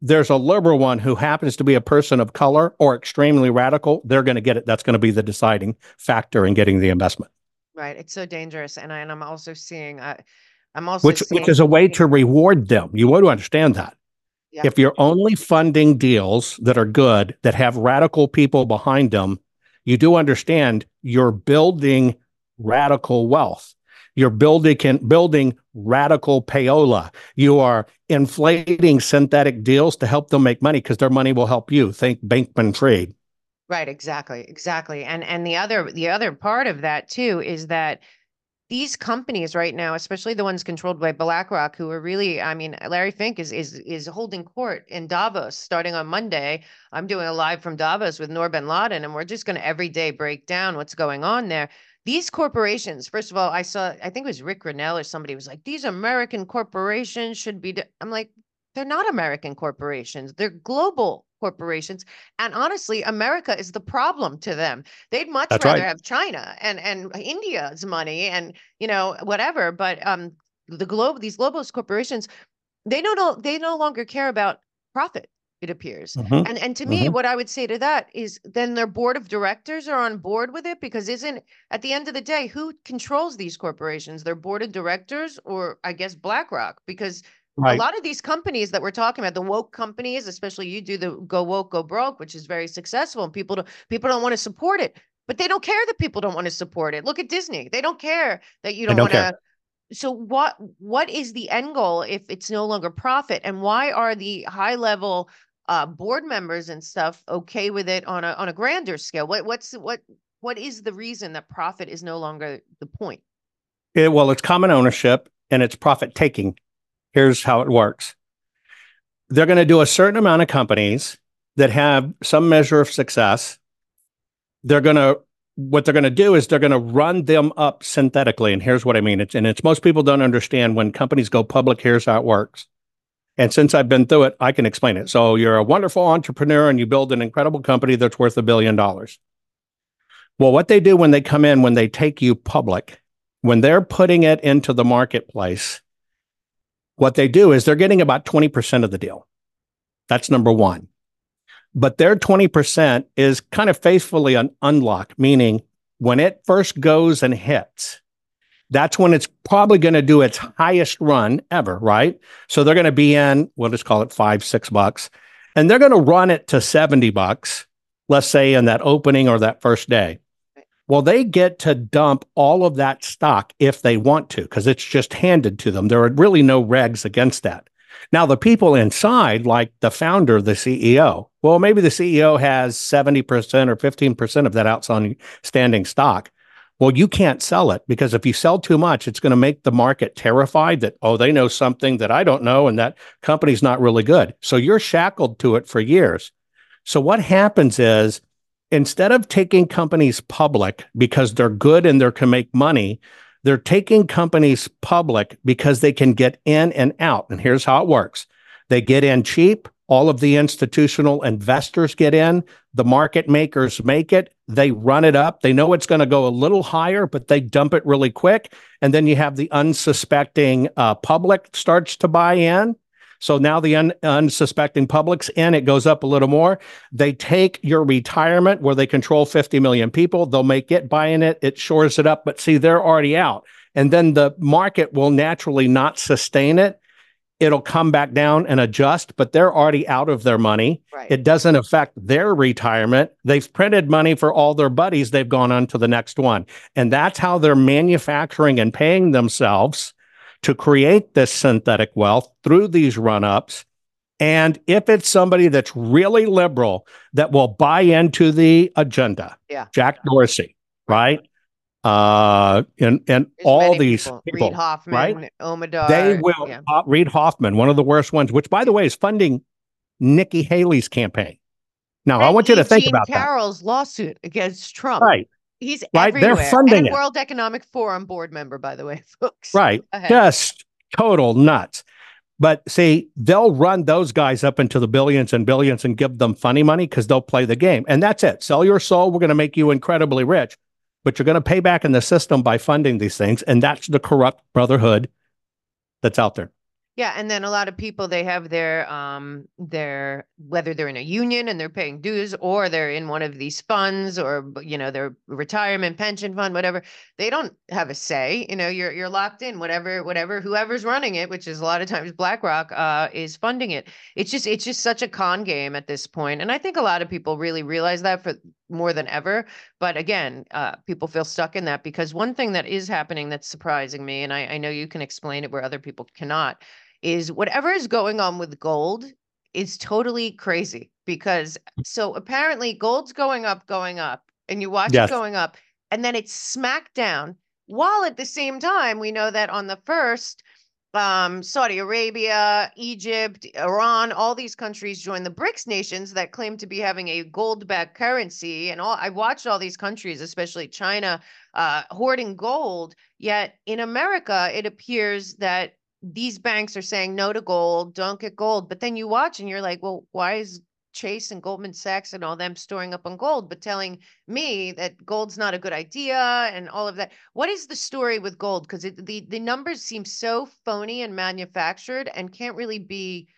[0.00, 4.02] there's a liberal one who happens to be a person of color or extremely radical,
[4.04, 4.66] they're going to get it.
[4.66, 7.30] That's going to be the deciding factor in getting the investment.
[7.76, 7.96] Right.
[7.96, 8.76] It's so dangerous.
[8.76, 10.16] And, I, and I'm also seeing, uh,
[10.78, 12.90] I'm also which, which is a way to reward them.
[12.94, 13.96] You want to understand that.
[14.52, 14.62] Yeah.
[14.64, 19.40] If you're only funding deals that are good, that have radical people behind them,
[19.84, 22.14] you do understand you're building
[22.58, 23.74] radical wealth.
[24.14, 24.76] You're building
[25.08, 27.12] building radical payola.
[27.34, 31.72] You are inflating synthetic deals to help them make money because their money will help
[31.72, 31.92] you.
[31.92, 33.14] Think Bankman Fried.
[33.68, 35.04] Right, exactly, exactly.
[35.04, 38.00] And and the other the other part of that too is that
[38.68, 42.76] these companies right now, especially the ones controlled by BlackRock, who are really, I mean,
[42.86, 46.64] Larry Fink is is is holding court in Davos starting on Monday.
[46.92, 49.66] I'm doing a live from Davos with Noor bin Ladin, and we're just going to
[49.66, 51.70] every day break down what's going on there.
[52.04, 55.34] These corporations, first of all, I saw, I think it was Rick Grenell or somebody
[55.34, 57.76] was like, these American corporations should be.
[58.00, 58.30] I'm like,
[58.74, 60.34] they're not American corporations.
[60.34, 62.04] They're global corporations.
[62.38, 64.84] And honestly, America is the problem to them.
[65.10, 65.82] They'd much That's rather right.
[65.84, 69.72] have China and and India's money and you know whatever.
[69.72, 70.32] But um,
[70.68, 72.28] the globe, these globalist corporations,
[72.86, 74.60] they don't know they no longer care about
[74.92, 75.30] profit.
[75.60, 76.16] It appears.
[76.16, 76.46] Mhm.
[76.46, 77.12] And and to me, Mhm.
[77.12, 80.52] what I would say to that is then their board of directors are on board
[80.52, 84.22] with it because isn't at the end of the day, who controls these corporations?
[84.24, 86.82] Their board of directors or I guess BlackRock?
[86.86, 87.22] Because
[87.58, 87.76] Right.
[87.76, 90.96] a lot of these companies that we're talking about, the woke companies, especially you do
[90.96, 94.32] the go woke, go broke, which is very successful, and people don't people don't want
[94.32, 94.96] to support it.
[95.26, 97.04] But they don't care that people don't want to support it.
[97.04, 99.38] Look at Disney; they don't care that you don't, don't want to.
[99.92, 103.40] So what what is the end goal if it's no longer profit?
[103.44, 105.28] And why are the high level
[105.68, 109.26] uh, board members and stuff okay with it on a on a grander scale?
[109.26, 110.00] What what's what
[110.40, 113.20] what is the reason that profit is no longer the point?
[113.94, 116.56] It- well, it's common ownership and it's profit taking.
[117.18, 118.14] Here's how it works.
[119.28, 121.18] They're going to do a certain amount of companies
[121.56, 123.58] that have some measure of success.
[124.62, 125.22] They're going to
[125.56, 128.52] what they're going to do is they're going to run them up synthetically.
[128.52, 129.20] And here's what I mean.
[129.20, 131.80] It's and it's most people don't understand when companies go public.
[131.80, 132.68] Here's how it works.
[133.36, 135.10] And since I've been through it, I can explain it.
[135.10, 138.76] So you're a wonderful entrepreneur and you build an incredible company that's worth a billion
[138.76, 139.18] dollars.
[140.38, 143.02] Well, what they do when they come in, when they take you public,
[143.40, 145.80] when they're putting it into the marketplace,
[146.98, 149.26] what they do is they're getting about 20% of the deal.
[150.08, 150.88] That's number one.
[151.74, 155.62] But their 20% is kind of faithfully an unlock, meaning
[155.98, 158.00] when it first goes and hits,
[158.70, 162.18] that's when it's probably going to do its highest run ever, right?
[162.48, 165.08] So they're going to be in, we'll just call it five, six bucks,
[165.54, 167.66] and they're going to run it to 70 bucks,
[168.08, 170.18] let's say in that opening or that first day.
[170.88, 174.84] Well, they get to dump all of that stock if they want to, because it's
[174.84, 175.88] just handed to them.
[175.88, 177.68] There are really no regs against that.
[178.10, 183.68] Now, the people inside, like the founder, the CEO, well, maybe the CEO has 70%
[183.68, 186.30] or 15% of that outstanding stock.
[186.78, 189.64] Well, you can't sell it because if you sell too much, it's going to make
[189.64, 193.62] the market terrified that, oh, they know something that I don't know and that company's
[193.62, 194.34] not really good.
[194.40, 196.30] So you're shackled to it for years.
[196.84, 198.20] So what happens is
[198.70, 203.00] instead of taking companies public because they're good and they can make money,
[203.44, 207.26] they're taking companies public because they can get in and out.
[207.30, 208.26] And here's how it works
[208.68, 214.12] they get in cheap all of the institutional investors get in, the market makers make
[214.12, 215.40] it, they run it up.
[215.40, 218.52] They know it's going to go a little higher, but they dump it really quick.
[218.82, 222.76] And then you have the unsuspecting uh, public starts to buy in.
[223.18, 226.58] So now the un- unsuspecting public's in, it goes up a little more.
[226.92, 231.38] They take your retirement where they control 50 million people, they'll make it buying it,
[231.42, 233.44] it shores it up, but see, they're already out.
[233.74, 236.80] And then the market will naturally not sustain it
[237.40, 240.82] it'll come back down and adjust, but they're already out of their money.
[240.92, 241.10] Right.
[241.10, 243.12] It doesn't affect their retirement.
[243.24, 245.10] They've printed money for all their buddies.
[245.10, 246.46] They've gone on to the next one.
[246.74, 249.94] And that's how they're manufacturing and paying themselves
[250.42, 253.64] to create this synthetic wealth through these run ups.
[254.20, 259.66] And if it's somebody that's really liberal that will buy into the agenda, yeah.
[259.72, 260.56] Jack Dorsey,
[260.88, 261.20] right?
[261.84, 265.32] uh, and and There's all these people, people Hoffman, right?
[265.40, 266.48] Omidyar, they will.
[266.48, 266.60] Yeah.
[266.66, 269.42] Uh, Reid Hoffman, one of the worst ones, which by the way is funding
[270.00, 271.38] Nikki Haley's campaign.
[272.04, 273.26] Now, and I want you to think about Carroll's that.
[273.26, 275.02] Carroll's lawsuit against Trump.
[275.02, 275.28] Right.
[275.60, 276.08] He's right.
[276.08, 276.36] everywhere.
[276.36, 276.92] They're funding and it.
[276.92, 279.52] World Economic Forum board member, by the way, folks.
[279.54, 279.82] Right.
[280.08, 280.64] Just
[280.96, 281.84] total nuts.
[282.40, 286.36] But see, they'll run those guys up into the billions and billions and give them
[286.36, 287.84] funny money because they'll play the game.
[287.88, 288.44] And that's it.
[288.44, 289.10] Sell your soul.
[289.10, 290.56] We're going to make you incredibly rich
[291.08, 293.42] but you're going to pay back in the system by funding these things.
[293.42, 295.08] And that's the corrupt brotherhood
[296.02, 296.52] that's out there.
[296.98, 300.96] Yeah, and then a lot of people they have their um their whether they're in
[300.96, 304.76] a union and they're paying dues or they're in one of these funds or you
[304.78, 306.82] know their retirement pension fund whatever
[307.16, 311.14] they don't have a say you know you're you're locked in whatever whatever whoever's running
[311.14, 313.86] it which is a lot of times BlackRock uh is funding it.
[314.16, 316.82] It's just it's just such a con game at this point and I think a
[316.82, 318.34] lot of people really realize that for
[318.70, 319.46] more than ever
[319.78, 323.48] but again uh people feel stuck in that because one thing that is happening that's
[323.48, 326.60] surprising me and I I know you can explain it where other people cannot
[327.02, 329.04] is whatever is going on with gold
[329.54, 335.08] is totally crazy because so apparently gold's going up, going up, and you watch yes.
[335.08, 335.56] it going up,
[335.90, 337.36] and then it's smacked down.
[337.66, 340.42] While at the same time, we know that on the first,
[340.94, 346.66] um, Saudi Arabia, Egypt, Iran, all these countries join the BRICS nations that claim to
[346.66, 348.70] be having a gold-backed currency.
[348.70, 351.20] And all I watched all these countries, especially China,
[351.54, 352.94] uh, hoarding gold.
[353.18, 358.36] Yet in America, it appears that these banks are saying no to gold, don't get
[358.36, 358.68] gold.
[358.68, 360.60] But then you watch and you're like, well, why is
[360.92, 365.04] Chase and Goldman Sachs and all them storing up on gold, but telling me that
[365.04, 367.12] gold's not a good idea and all of that.
[367.34, 368.64] What is the story with gold?
[368.64, 373.28] Because the the numbers seem so phony and manufactured and can't really be.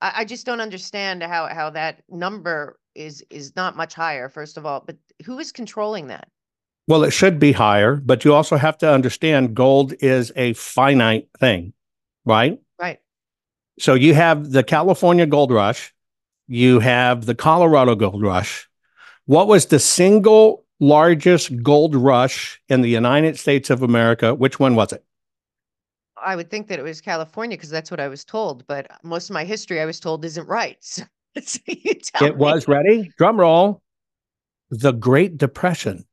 [0.00, 4.28] I, I just don't understand how how that number is is not much higher.
[4.28, 6.28] First of all, but who is controlling that?
[6.88, 11.28] Well, it should be higher, but you also have to understand gold is a finite
[11.38, 11.74] thing
[12.30, 12.58] right?
[12.80, 12.98] Right.
[13.78, 15.92] So you have the California gold rush,
[16.48, 18.68] you have the Colorado gold rush.
[19.26, 24.34] What was the single largest gold rush in the United States of America?
[24.34, 25.04] Which one was it?
[26.22, 29.30] I would think that it was California because that's what I was told, but most
[29.30, 30.78] of my history I was told isn't right.
[31.36, 31.60] So,
[32.02, 32.40] so it me.
[32.40, 33.12] was ready.
[33.16, 33.82] Drum roll.
[34.70, 36.04] The Great Depression.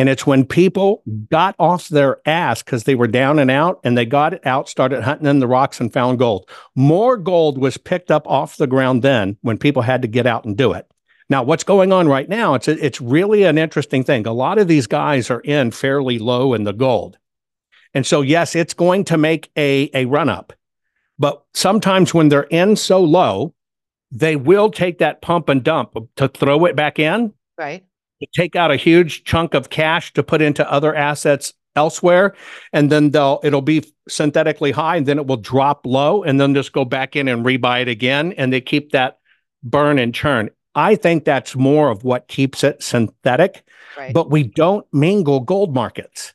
[0.00, 3.98] And it's when people got off their ass because they were down and out and
[3.98, 6.48] they got it out, started hunting in the rocks and found gold.
[6.74, 10.46] More gold was picked up off the ground then when people had to get out
[10.46, 10.90] and do it.
[11.28, 12.54] Now, what's going on right now?
[12.54, 14.26] It's a, it's really an interesting thing.
[14.26, 17.18] A lot of these guys are in fairly low in the gold.
[17.92, 20.54] And so, yes, it's going to make a, a run up.
[21.18, 23.52] But sometimes when they're in so low,
[24.10, 27.34] they will take that pump and dump to throw it back in.
[27.58, 27.84] Right
[28.34, 32.34] take out a huge chunk of cash to put into other assets elsewhere.
[32.72, 36.54] And then they'll it'll be synthetically high and then it will drop low and then
[36.54, 38.32] just go back in and rebuy it again.
[38.36, 39.18] And they keep that
[39.62, 40.50] burn and churn.
[40.74, 43.64] I think that's more of what keeps it synthetic
[43.96, 44.14] right.
[44.14, 46.34] but we don't mingle gold markets.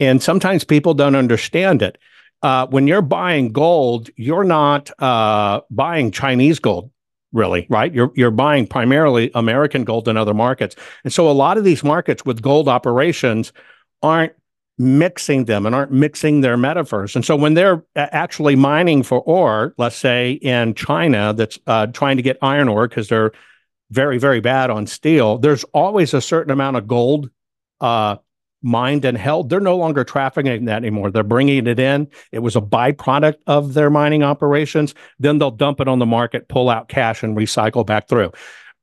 [0.00, 1.98] And sometimes people don't understand it.
[2.42, 6.90] Uh, when you're buying gold you're not uh, buying chinese gold
[7.32, 7.92] really, right?
[7.92, 10.76] You're you're buying primarily American gold in other markets.
[11.04, 13.52] And so a lot of these markets with gold operations
[14.02, 14.32] aren't
[14.78, 17.14] mixing them and aren't mixing their metaphors.
[17.14, 22.16] And so when they're actually mining for ore, let's say in China that's uh, trying
[22.16, 23.32] to get iron ore because they're
[23.90, 27.30] very, very bad on steel, there's always a certain amount of gold
[27.80, 28.16] uh,
[28.62, 29.50] mined and held.
[29.50, 31.10] They're no longer trafficking that anymore.
[31.10, 32.08] They're bringing it in.
[32.30, 34.94] It was a byproduct of their mining operations.
[35.18, 38.32] Then they'll dump it on the market, pull out cash, and recycle back through.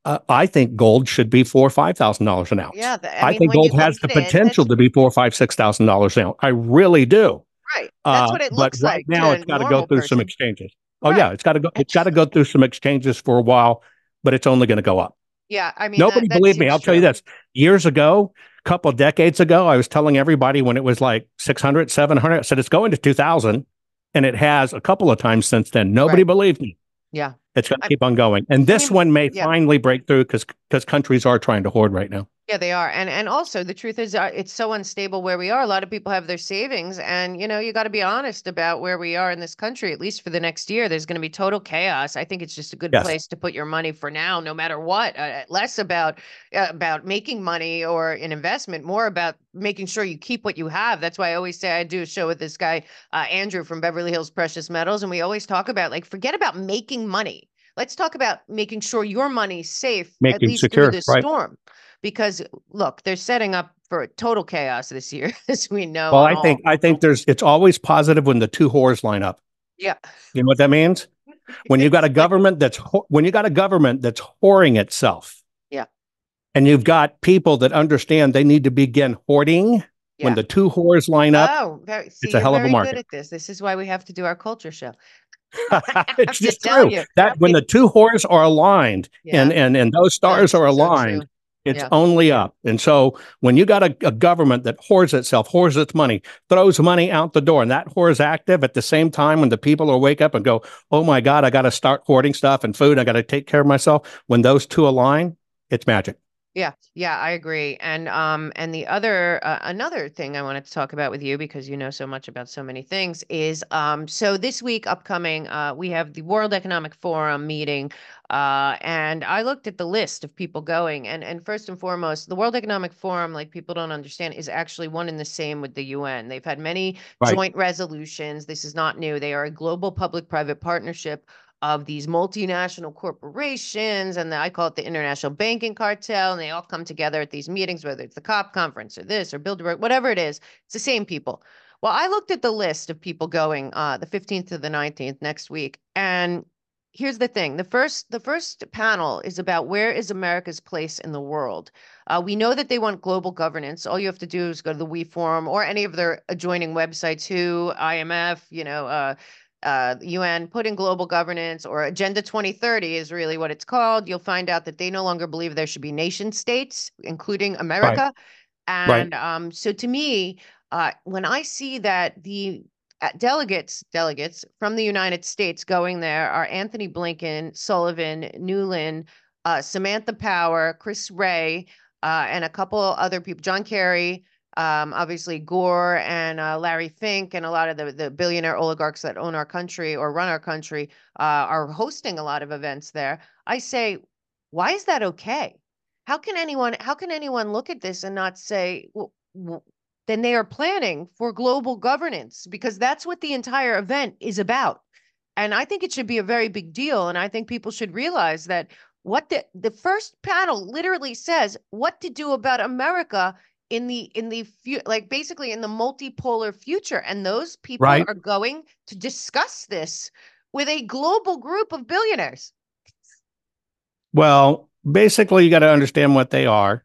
[0.06, 2.76] Uh, I think gold should be four or five thousand dollars an ounce.
[2.76, 5.12] Yeah, the, I, I mean, think gold has the potential it, to be four or
[5.12, 6.38] five, six thousand dollars an ounce.
[6.40, 7.44] I really do.
[7.76, 9.06] Right, that's uh, what it looks but right like.
[9.08, 10.08] now, it's got to go through person.
[10.08, 10.74] some exchanges.
[11.02, 11.18] Oh Right.
[11.18, 11.70] yeah, it's got to go.
[11.76, 13.84] It's got to go through some exchanges for a while,
[14.24, 15.18] but it's only going to go up.
[15.50, 16.70] Yeah, I mean, Nobody that, believed me.
[16.70, 17.24] I'll tell you this.
[17.54, 18.34] Years ago,
[18.64, 22.60] couple decades ago, I was telling everybody when it was like 600, 700, I said
[22.60, 23.66] it's going to 2000.
[24.16, 25.94] And it has a couple of times since then.
[25.94, 26.28] Nobody Right.
[26.28, 26.78] believed me.
[27.12, 27.34] Yeah.
[27.56, 28.46] It's going to keep on going.
[28.50, 29.44] And this mean, one may yeah.
[29.44, 32.28] finally break through because because countries are trying to hoard right now.
[32.50, 32.90] Yeah, they are.
[32.90, 35.62] And and also the truth is uh, it's so unstable where we are.
[35.62, 38.48] A lot of people have their savings and you know, you got to be honest
[38.48, 40.90] about where we are in this country at least for the next year.
[40.90, 42.16] There's going to be total chaos.
[42.16, 43.04] I think it's just a good Yes.
[43.04, 45.16] place to put your money for now no matter what.
[45.16, 46.18] Uh, less about
[46.56, 50.68] uh, about making money or an investment, more about making sure you keep what you
[50.70, 51.02] have.
[51.02, 52.84] That's why I always say I do a show with this guy
[53.14, 56.58] uh, Andrew from Beverly Hills Precious Metals and we always talk about like forget about
[56.58, 57.48] making money.
[57.78, 61.22] Let's talk about making sure your money's safe at least secure, through the right.
[61.22, 61.60] storm
[62.02, 66.12] because look, they're setting up for total chaos this year, as we know.
[66.14, 69.42] Well, I think I think there's it's always positive when the two whores line up.
[69.78, 69.96] yeah,
[70.34, 71.08] You know what that means?
[71.68, 75.42] When you've got a government that's when you got a government that's whoring itself.
[75.72, 75.86] Yeah.
[76.54, 79.84] And you've got people that understand they need to begin hoarding
[80.20, 80.26] yeah.
[80.26, 81.50] when the two whores line up.
[81.52, 82.92] Oh, very, see, a you're hell of a market.
[82.92, 83.30] good at this.
[83.30, 84.94] This is why we have to do our culture show.
[86.20, 87.04] it's just true you.
[87.16, 90.68] that when the two whores are aligned and Yeah, and and those stars that's are
[90.68, 91.28] so aligned,
[91.66, 91.90] it's Yeah.
[91.92, 92.56] only up.
[92.64, 96.80] And so when you got a, a government that hoards itself, hoards its money, throws
[96.80, 99.58] money out the door, and that whore is active at the same time when the
[99.58, 102.64] people will wake up and go, "Oh my God, I got to start hoarding stuff
[102.64, 102.98] and food.
[102.98, 105.38] I got to take care of myself." When those two align,
[105.70, 106.18] it's magic.
[106.56, 107.78] Yeah, yeah, I agree.
[107.80, 111.38] And um, and the other uh, another thing I wanted to talk about with you
[111.38, 115.48] because you know so much about so many things is um, so this week upcoming
[115.48, 117.92] uh, we have the World Economic Forum meeting,
[118.32, 122.30] uh, and I looked at the list of people going, and and first and foremost,
[122.30, 125.76] the World Economic Forum, like people don't understand, is actually one and the same with
[125.76, 126.30] the UN.
[126.30, 127.42] They've had many Right.
[127.42, 128.48] joint resolutions.
[128.48, 129.20] This is not new.
[129.20, 131.30] They are a global public-private partnership
[131.62, 136.52] of these multinational corporations and the, I call it the international banking cartel and they
[136.52, 139.80] all come together at these meetings whether it's the COP conference or this or Bilderberg
[139.80, 141.44] whatever it is it's the same people.
[141.82, 145.22] Well, I looked at the list of people going uh the 15th to the 19th
[145.22, 146.46] next week and
[146.92, 151.12] here's the thing the first the first panel is about where is America's place in
[151.12, 151.72] the world.
[152.08, 153.86] Uh, we know that they want global governance.
[153.86, 156.24] All you have to do is go to the We Forum or any of their
[156.30, 159.16] adjoining websites, WHO, IMF, you know, uh,
[159.64, 164.08] uh, UN, put in global governance or Agenda 2030 is really what it's called.
[164.08, 168.14] You'll find out that they no longer believe there should be nation states, including America.
[168.68, 170.40] And um, so to me,
[170.72, 172.64] uh, when I see that the
[173.02, 179.06] uh, delegates delegates from the United States going there are Antony Blinken, Sullivan, Newland,
[179.46, 181.66] uh, Samantha Power, Chris Wray,
[182.04, 184.24] uh, and a couple other people, John Kerry,
[184.60, 189.04] um, obviously Gore and uh, Larry Fink, and a lot of the, the billionaire oligarchs
[189.04, 192.92] that own our country or run our country uh, are hosting a lot of events
[192.92, 193.22] there.
[193.48, 194.00] I say,
[194.52, 195.56] why is that okay?
[196.08, 199.62] How can anyone how can anyone look at this and not say, well, w-
[200.08, 204.82] then they are planning for global governance because that's what the entire event is about.
[205.38, 207.08] And I think it should be a very big deal.
[207.08, 208.72] And I think people should realize that
[209.04, 213.36] what the the first panel literally says what to do about America
[213.70, 218.08] in the in the fu- like basically in the multipolar future and those people Right.
[218.08, 220.12] are going to discuss this
[220.54, 222.52] with a global group of billionaires
[224.14, 226.84] Well, basically, you got to understand what they are.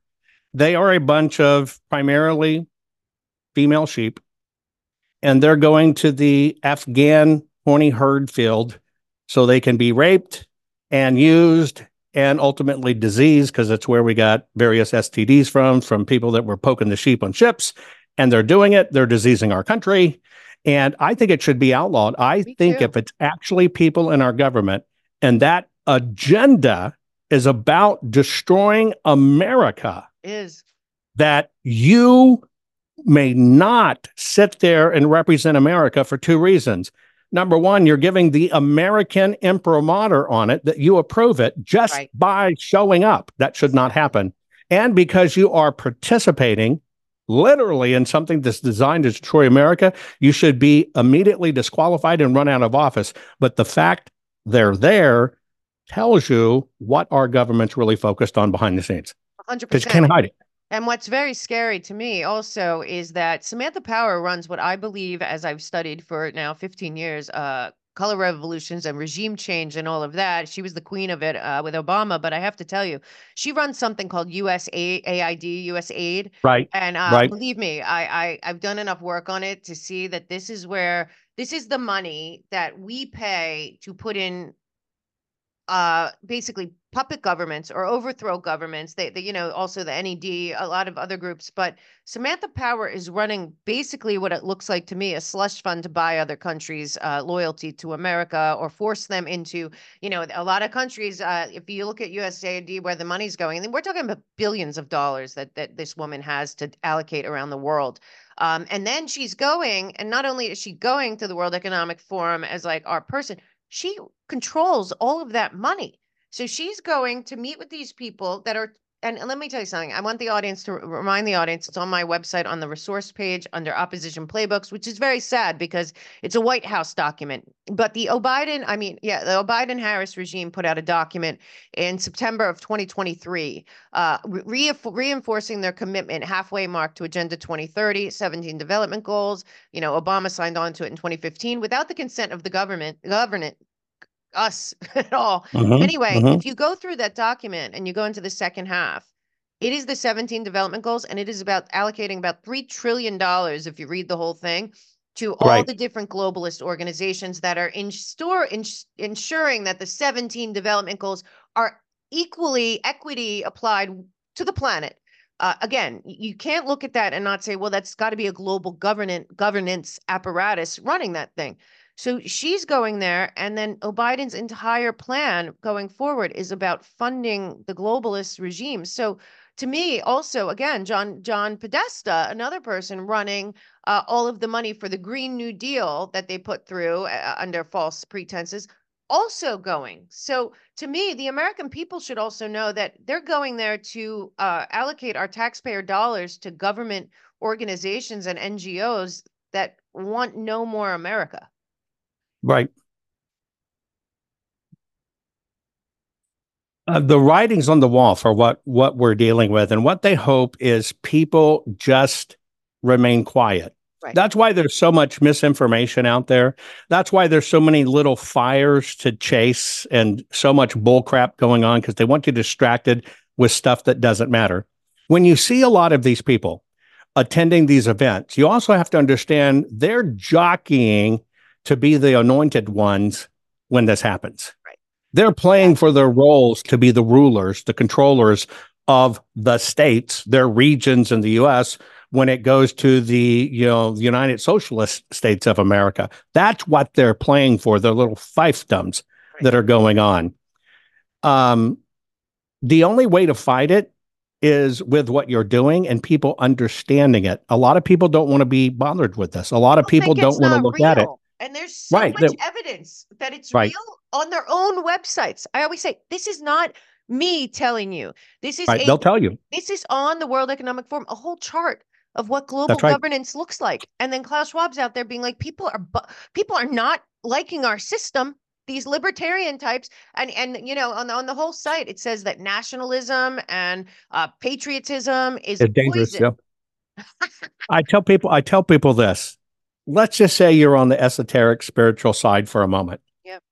[0.52, 2.66] They are a bunch of primarily
[3.54, 4.20] female sheep,
[5.22, 8.78] and they're going to the Afghan horny herd field
[9.26, 10.46] so they can be raped
[10.90, 11.82] and used
[12.14, 16.56] and ultimately disease, because it's where we got various STDs from, from people that were
[16.56, 17.74] poking the sheep on ships.
[18.16, 20.20] And they're doing it, they're diseasing our country.
[20.64, 22.14] And I think it should be outlawed.
[22.18, 22.84] I Me think too.
[22.84, 24.84] if it's actually people in our government
[25.20, 26.94] and that agenda
[27.30, 30.62] is about destroying America, is
[31.16, 32.42] that you
[33.04, 36.90] may not sit there and represent America for two reasons.
[37.34, 42.08] Number one, you're giving the American imprimatur on it that you approve it just Right.
[42.14, 43.32] by showing up.
[43.38, 44.32] That should not happen.
[44.70, 46.80] And because you are participating
[47.26, 52.46] literally in something that's designed to destroy America, you should be immediately disqualified and run
[52.48, 53.12] out of office.
[53.40, 54.12] But the fact
[54.46, 55.36] they're there
[55.88, 59.12] tells you what our government's really focused on behind the scenes
[59.48, 59.58] 100%.
[59.68, 60.36] because you can't hide it.
[60.70, 65.22] And what's very scary to me also is that Samantha Power runs what I believe,
[65.22, 70.02] as I've studied for now 15 years, uh, color revolutions and regime change and all
[70.02, 70.48] of that.
[70.48, 72.20] She was the queen of it uh, with Obama.
[72.20, 73.00] But I have to tell you,
[73.34, 75.04] she runs something called USAID,
[75.66, 76.30] USAID.
[76.42, 76.68] Right.
[76.72, 77.30] And uh, right.
[77.30, 80.66] believe me, I, I I've done enough work on it to see that this is
[80.66, 84.54] where this is the money that we pay to put in
[85.68, 90.66] uh basically puppet governments or overthrow governments they, they you know also the ned a
[90.68, 94.94] lot of other groups but samantha power is running basically what it looks like to
[94.94, 99.26] me a slush fund to buy other countries uh, loyalty to america or force them
[99.26, 99.70] into
[100.02, 103.36] you know a lot of countries uh, if you look at usaid where the money's
[103.36, 107.26] going and we're talking about billions of dollars that that this woman has to allocate
[107.26, 108.00] around the world.
[108.38, 112.00] Um, and then she's going and not only is she going to the world economic
[112.00, 113.40] forum as like our person
[113.76, 113.98] she
[114.28, 115.98] controls all of that money.
[116.30, 118.72] So she's going to meet with these people that are
[119.04, 119.92] and let me tell you something.
[119.92, 123.12] I want the audience to remind the audience it's on my website on the resource
[123.12, 125.92] page under opposition playbooks, which is very sad because
[126.22, 127.52] it's a White House document.
[127.70, 131.38] But the Biden, I mean, yeah, the Biden Harris regime put out a document
[131.76, 138.56] in September of 2023, uh, re- reinforcing their commitment halfway mark to Agenda 2030, 17
[138.56, 139.44] development goals.
[139.72, 143.02] You know, Obama signed on to it in 2015 without the consent of the government,
[143.02, 143.58] government
[144.34, 145.46] us at all.
[145.52, 146.28] Mm-hmm, anyway, mm-hmm.
[146.28, 149.06] if you go through that document and you go into the second half,
[149.60, 153.78] it is the 17 development goals and it is about allocating about $3 trillion if
[153.78, 154.72] you read the whole thing
[155.16, 155.66] to all right.
[155.66, 158.64] the different globalist organizations that are in store in,
[158.98, 161.22] ensuring that the 17 development goals
[161.54, 161.80] are
[162.10, 163.90] equally equity applied
[164.34, 164.98] to the planet
[165.40, 168.28] uh, again, you can't look at that and not say, well, that's got to be
[168.28, 171.56] a global governance governance apparatus running that thing.
[171.96, 177.74] So she's going there, and then Biden's entire plan going forward is about funding the
[177.74, 178.84] globalist regime.
[178.84, 179.18] So
[179.58, 183.54] to me, also again, John John Podesta, another person running
[183.86, 187.36] uh, all of the money for the Green New Deal that they put through uh,
[187.38, 188.66] under false pretenses,
[189.08, 190.06] also going.
[190.08, 194.66] So to me, the American people should also know that they're going there to uh,
[194.70, 199.22] allocate our taxpayer dollars to government organizations and NGOs
[199.52, 201.48] that want no more America.
[202.44, 202.68] Right.
[206.86, 210.14] Uh, the writings on the wall for what what we're dealing with, and what they
[210.14, 212.36] hope is people just
[212.82, 213.74] remain quiet.
[214.02, 214.14] Right.
[214.14, 216.54] That's why there's so much misinformation out there.
[216.90, 221.80] That's why there's so many little fires to chase and so much bullcrap going on
[221.80, 223.06] because they want you distracted
[223.38, 224.66] with stuff that doesn't matter.
[225.08, 226.64] When you see a lot of these people
[227.16, 231.20] attending these events, you also have to understand they're jockeying
[231.64, 233.28] to be the anointed ones
[233.68, 234.52] when this happens.
[234.66, 234.78] Right.
[235.12, 238.46] They're playing for their roles to be the rulers, the controllers
[238.86, 241.78] of the states, their regions in the US
[242.10, 246.08] when it goes to the, you know, the United Socialist States of America.
[246.32, 249.02] That's what they're playing for, their little fiefdoms
[249.34, 249.42] right.
[249.42, 250.34] that are going on.
[251.24, 251.78] Um,
[252.62, 253.92] the only way to fight it
[254.42, 257.42] is with what you're doing and people understanding it.
[257.48, 259.50] A lot of people don't want to be bothered with this.
[259.50, 260.86] A lot of people don't want to look real.
[260.86, 261.08] at it.
[261.40, 263.70] And there's so right, much evidence that it's right.
[263.70, 265.46] real on their own websites.
[265.52, 266.72] I always say, this is not
[267.08, 268.12] me telling you.
[268.42, 269.38] This is right, a, they'll tell you.
[269.52, 272.92] This is on the World Economic Forum, a whole chart of what global right.
[272.92, 273.88] governance looks like.
[273.98, 277.78] And then Klaus Schwab's out there being like, people are people are not liking our
[277.78, 278.36] system.
[278.66, 282.24] These libertarian types, and and you know, on the, on the whole site, it says
[282.24, 286.18] that nationalism and uh, patriotism is it's dangerous.
[286.18, 286.30] Yeah.
[287.68, 289.36] I tell people, I tell people this:
[289.86, 293.00] let's just say you're on the esoteric spiritual side for a moment.
[293.24, 293.42] Yep.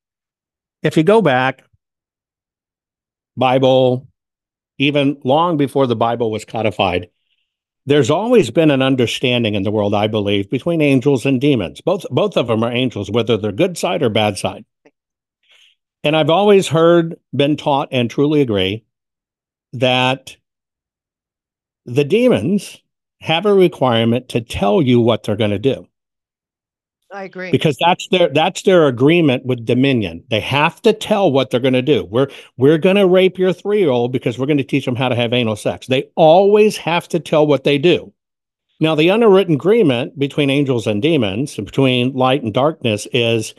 [0.82, 1.64] If you go back,
[3.36, 4.08] Bible,
[4.78, 7.08] even long before the Bible was codified,
[7.86, 11.80] there's always been an understanding in the world, I believe, between angels and demons.
[11.80, 14.64] Both both of them are angels, whether they're good side or bad side.
[16.04, 18.84] And I've always heard, been taught, and truly agree
[19.72, 20.36] that
[21.86, 22.80] the demons
[23.20, 25.86] have a requirement to tell you what they're going to do.
[27.12, 27.50] I agree.
[27.50, 30.24] Because that's their that's their agreement with Dominion.
[30.30, 32.04] They have to tell what they're going to do.
[32.10, 35.14] We're we're going to rape your 3-year-old because we're going to teach them how to
[35.14, 35.86] have anal sex.
[35.86, 38.12] They always have to tell what they do.
[38.80, 43.54] Now, the unwritten agreement between angels and demons, between light and darkness is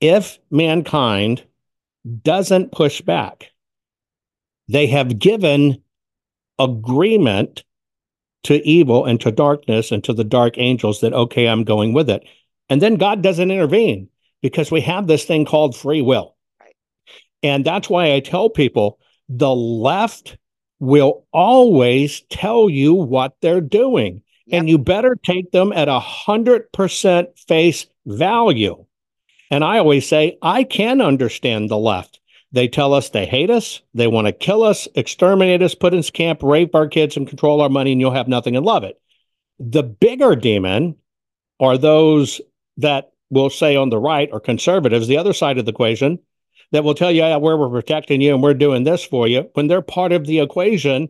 [0.00, 1.44] if mankind
[2.22, 3.52] doesn't push back,
[4.68, 5.82] they have given
[6.58, 7.62] agreement
[8.42, 12.10] to evil and to darkness and to the dark angels that okay, I'm going with
[12.10, 12.24] it
[12.70, 14.08] and then God doesn't intervene
[14.40, 16.36] because we have this thing called free will.
[16.60, 16.74] Right.
[17.42, 18.98] And that's why I tell people
[19.28, 20.38] the left
[20.78, 24.22] will always tell you what they're doing.
[24.46, 24.58] Yep.
[24.58, 28.86] And you better take them at a hundred percent face value.
[29.50, 32.20] And I always say, I can understand the left.
[32.52, 36.08] They tell us they hate us, they want to kill us, exterminate us, put us
[36.08, 38.82] in camp, rape our kids, and control our money, and you'll have nothing and love
[38.82, 39.00] it.
[39.60, 40.96] The bigger demon
[41.60, 42.40] are those
[42.76, 46.18] that will say on the right or conservatives, the other side of the equation,
[46.72, 49.48] that will tell you, yeah, we're, we're protecting you and we're doing this for you
[49.54, 51.08] when they're part of the equation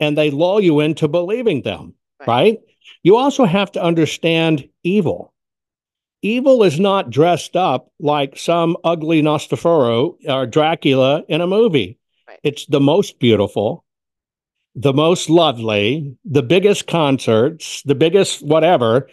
[0.00, 2.28] and they lull you into believing them, right?
[2.28, 2.58] right?
[3.02, 5.32] You also have to understand evil.
[6.22, 11.98] Evil is not dressed up like some ugly Nosferatu or Dracula in a movie.
[12.28, 12.38] Right.
[12.42, 13.84] It's the most beautiful,
[14.74, 19.08] the most lovely, the biggest concerts, the biggest whatever,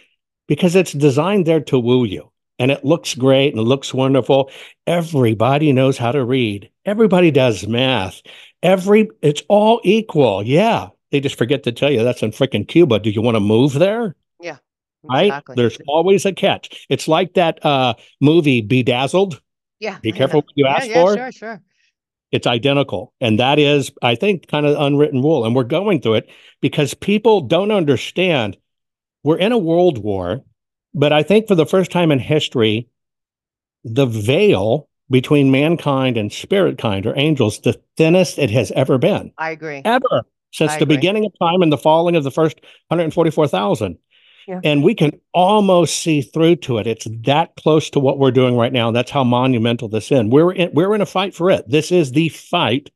[0.50, 2.28] because it's designed there to woo you
[2.58, 4.50] and it looks great and it looks wonderful.
[4.84, 6.68] Everybody knows how to read.
[6.84, 8.20] Everybody does math.
[8.60, 10.42] Every it's all equal.
[10.42, 10.88] Yeah.
[11.12, 12.98] They just forget to tell you that's in freaking Cuba.
[12.98, 14.16] Do you want to move there?
[14.40, 14.56] Yeah.
[15.04, 15.40] Right?
[15.54, 16.84] There's always a catch.
[16.88, 19.40] It's like that uh movie Bedazzled.
[19.78, 20.00] Yeah.
[20.00, 21.16] Be careful what you yeah, ask yeah, for.
[21.16, 21.62] Sure, sure.
[22.32, 23.12] It's identical.
[23.20, 25.44] And that is, I think, kind of unwritten rule.
[25.44, 26.30] And we're going through it
[26.60, 28.56] because people don't understand
[29.22, 30.42] we're in a world war
[30.94, 32.88] but I think for the first time in history,
[33.84, 39.32] the veil between mankind and spirit kind or angels, the thinnest it has ever been.
[39.38, 39.82] I agree.
[39.84, 40.96] Ever since I the agree.
[40.96, 43.98] beginning of time and the falling of the first 144,000.
[44.46, 44.60] Yeah.
[44.64, 46.86] And we can almost see through to it.
[46.86, 48.90] It's that close to what we're doing right now.
[48.90, 50.24] That's how monumental this is.
[50.24, 51.68] We're in, we're in a fight for it.
[51.68, 52.90] This is the fight,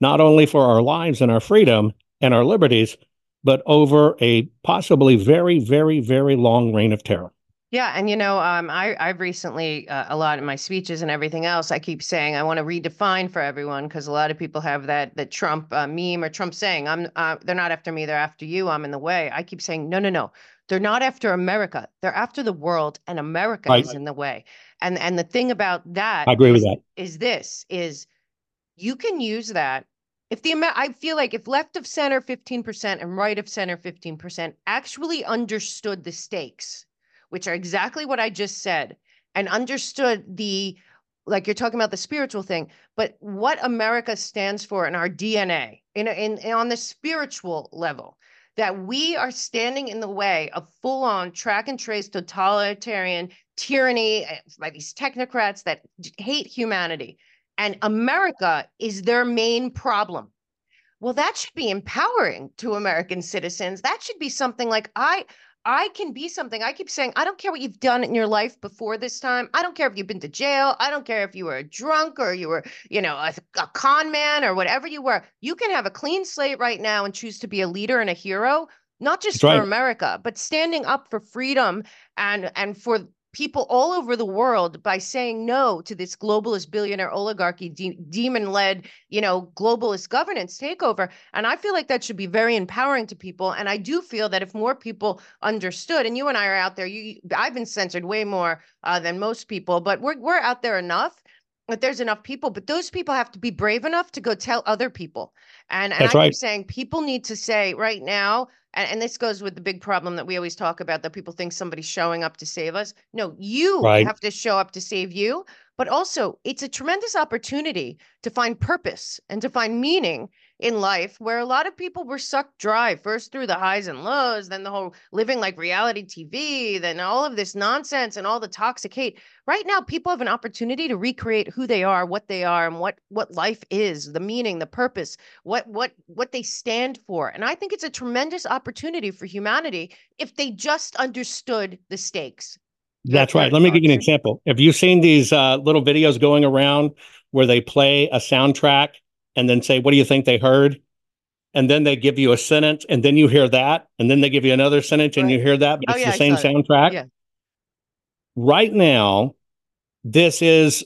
[0.00, 2.96] not only for our lives and our freedom and our liberties,
[3.44, 7.32] but over a possibly very, very, very long reign of terror.
[7.70, 11.10] Yeah, and you know, um, I I've recently uh, a lot in my speeches and
[11.10, 11.70] everything else.
[11.70, 14.86] I keep saying I want to redefine for everyone because a lot of people have
[14.86, 18.16] that that Trump uh, meme or Trump saying I'm uh, they're not after me, they're
[18.16, 18.70] after you.
[18.70, 19.30] I'm in the way.
[19.34, 20.32] I keep saying no, no, no.
[20.68, 21.88] They're not after America.
[22.00, 23.84] They're after the world, and America Right.
[23.84, 24.44] is in the way.
[24.80, 26.78] And and the thing about that I agree with is- that.
[26.96, 28.06] is this is
[28.76, 29.84] you can use that
[30.30, 33.76] if the amount I feel like if left of center 15% and right of center
[33.76, 36.84] 15% actually understood the stakes,
[37.30, 38.96] which are exactly what I just said,
[39.34, 40.76] and understood the
[41.26, 45.82] like you're talking about the spiritual thing, but what America stands for in our DNA,
[45.94, 48.16] in, in, in on the spiritual level,
[48.56, 54.38] that we are standing in the way of full-on track and trace totalitarian tyranny eh,
[54.58, 55.82] by these technocrats that
[56.16, 57.18] hate humanity
[57.58, 60.30] and America is their main problem.
[61.00, 63.82] Well, that should be empowering to American citizens.
[63.82, 65.26] That should be something like I
[65.64, 66.62] I can be something.
[66.62, 69.50] I keep saying, I don't care what you've done in your life before this time.
[69.52, 70.76] I don't care if you've been to jail.
[70.80, 73.66] I don't care if you were a drunk or you were, you know, a, a
[73.74, 75.22] con man or whatever you were.
[75.40, 78.08] You can have a clean slate right now and choose to be a leader and
[78.08, 79.62] a hero, not just That's for right.
[79.62, 81.82] America, but standing up for freedom
[82.16, 83.00] and and for
[83.32, 88.86] people all over the world by saying no to this globalist billionaire oligarchy de- demon-led
[89.10, 91.08] you know globalist governance takeover.
[91.34, 93.52] And i feel like that should be very empowering to people.
[93.52, 96.76] And i do feel that if more people understood and you and i are out
[96.76, 100.62] there you i've been censored way more uh, than most people but we're, we're out
[100.62, 101.22] there enough
[101.68, 104.62] that there's enough people but those people have to be brave enough to go tell
[104.66, 105.32] other people
[105.70, 106.26] and, and i right.
[106.28, 109.80] keep saying people need to say right now and, and this goes with the big
[109.80, 112.94] problem that we always talk about that people think somebody's showing up to save us.
[113.12, 114.06] No, you Right.
[114.06, 115.44] have to show up to save you.
[115.76, 120.28] But also, it's a tremendous opportunity to find purpose and to find meaning
[120.58, 124.02] in life where a lot of people were sucked dry first through the highs and
[124.02, 128.40] lows, then the whole living like reality TV, then all of this nonsense and all
[128.40, 129.18] the toxic hate.
[129.46, 132.80] Right now, people have an opportunity to recreate who they are, what they are, and
[132.80, 137.28] what what life is, the meaning, the purpose, what what what they stand for.
[137.28, 142.58] And I think it's a tremendous opportunity for humanity if they just understood the stakes.
[143.04, 143.52] Your- That's right.
[143.52, 144.42] Let me give you an example.
[144.46, 146.90] Have you seen these uh, little videos going around
[147.30, 148.88] where they play a soundtrack
[149.36, 150.80] and then say, What do you think they heard?
[151.54, 153.88] And then they give you a sentence and then you hear that.
[153.98, 156.10] And then they give you another sentence and you hear that, but Oh, it's yeah,
[156.12, 156.92] the same soundtrack.
[156.92, 157.04] Yeah.
[158.36, 159.34] Right now,
[160.04, 160.84] this is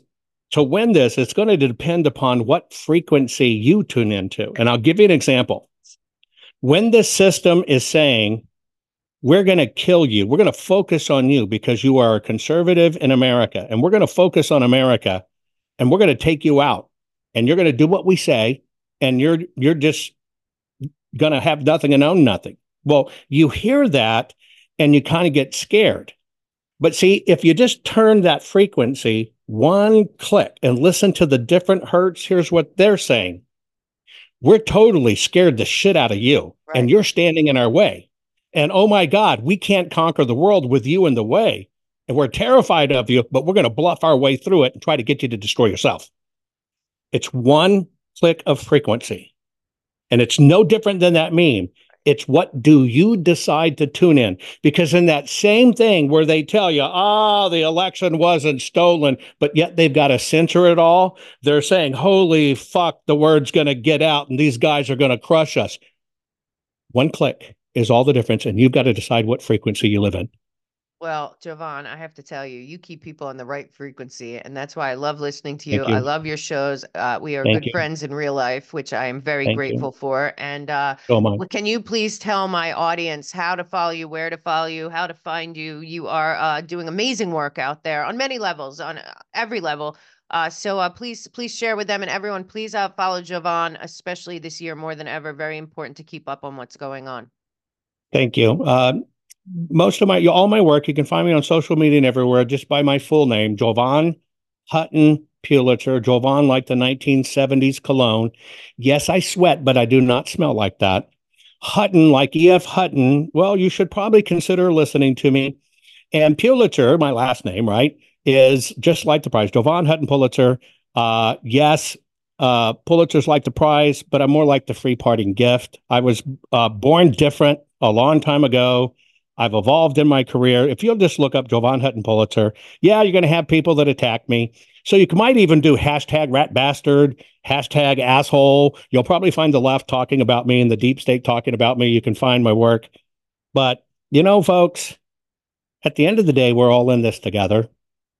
[0.52, 4.52] to win this, it's going to depend upon what frequency you tune into.
[4.56, 5.68] And I'll give you an example.
[6.60, 8.46] When this system is saying,
[9.22, 10.26] we're going to kill you.
[10.26, 13.90] We're going to focus on you because you are a conservative in America, and we're
[13.90, 15.24] going to focus on America,
[15.78, 16.90] and we're going to take you out,
[17.34, 18.62] and you're going to do what we say,
[19.00, 20.12] and you're you're just
[21.16, 22.56] going to have nothing and own nothing.
[22.84, 24.34] Well, you hear that,
[24.78, 26.12] and you kind of get scared.
[26.80, 31.88] But see, if you just turn that frequency one click and listen to the different
[31.88, 33.42] hertz, here's what they're saying.
[34.40, 36.78] We're totally scared the shit out of you, Right.
[36.78, 38.08] and you're standing in our way.
[38.52, 41.68] And oh my God, we can't conquer the world with you in the way.
[42.08, 44.82] and we're terrified of you, but we're going to bluff our way through it and
[44.82, 46.10] try to get you to destroy yourself.
[47.12, 47.86] It's one
[48.18, 49.34] click of frequency.
[50.10, 51.68] And it's no different than that meme.
[52.04, 54.36] It's what do you decide to tune in?
[54.62, 59.16] Because in that same thing where they tell you, ah, oh, the election wasn't stolen,
[59.38, 63.68] but yet they've got to censor it all, they're saying, holy fuck, the word's going
[63.68, 65.78] to get out and these guys are going to crush us.
[66.90, 68.46] One click is all the difference.
[68.46, 70.28] And you've got to decide what frequency you live in.
[71.02, 74.56] Well, Jovan, I have to tell you, you keep people on the right frequency, and
[74.56, 75.78] that's why I love listening to you.
[75.78, 75.84] you.
[75.84, 76.84] I love your shows.
[76.94, 77.72] Uh, we are Thank good you.
[77.72, 79.98] friends in real life, which I am very Thank grateful you.
[79.98, 80.32] for.
[80.38, 84.36] And uh, so can you please tell my audience how to follow you, where to
[84.36, 85.80] follow you, how to find you?
[85.80, 89.96] You are uh, doing amazing work out there on many levels, on uh, every level.
[90.30, 92.44] Uh, so uh, please, please share with them and everyone.
[92.44, 95.32] Please uh, follow Jovan, especially this year more than ever.
[95.32, 97.28] Very important to keep up on what's going on.
[98.12, 98.62] Thank you.
[98.62, 99.00] Uh,
[99.70, 102.44] most of my all my work you can find me on social media and everywhere
[102.44, 104.14] just by my full name jovan
[104.68, 108.30] hutton pulitzer jovan like the 1970s cologne.
[108.78, 111.08] Yes i sweat but i do not smell like that.
[111.64, 112.64] Hutton like E.F.
[112.64, 115.58] Hutton well you should probably consider listening to me.
[116.12, 119.50] And pulitzer my last name right is just like the prize.
[119.50, 120.58] Jovan hutton pulitzer
[120.94, 121.96] uh yes
[122.38, 125.78] uh pulitzer's like the prize but i'm more like the free parting gift.
[125.90, 126.22] I was
[126.52, 128.94] uh, born different a long time ago
[129.38, 130.68] I've evolved in my career.
[130.68, 133.88] If you'll just look up Jovan Hutton Pulitzer, yeah, you're going to have people that
[133.88, 134.52] attack me.
[134.84, 138.78] So you might even do hashtag rat bastard, hashtag asshole.
[138.90, 141.88] You'll probably find the left talking about me and the deep state talking about me.
[141.88, 142.88] You can find my work.
[143.54, 144.98] But, you know, folks,
[145.84, 147.68] at the end of the day, we're all in this together.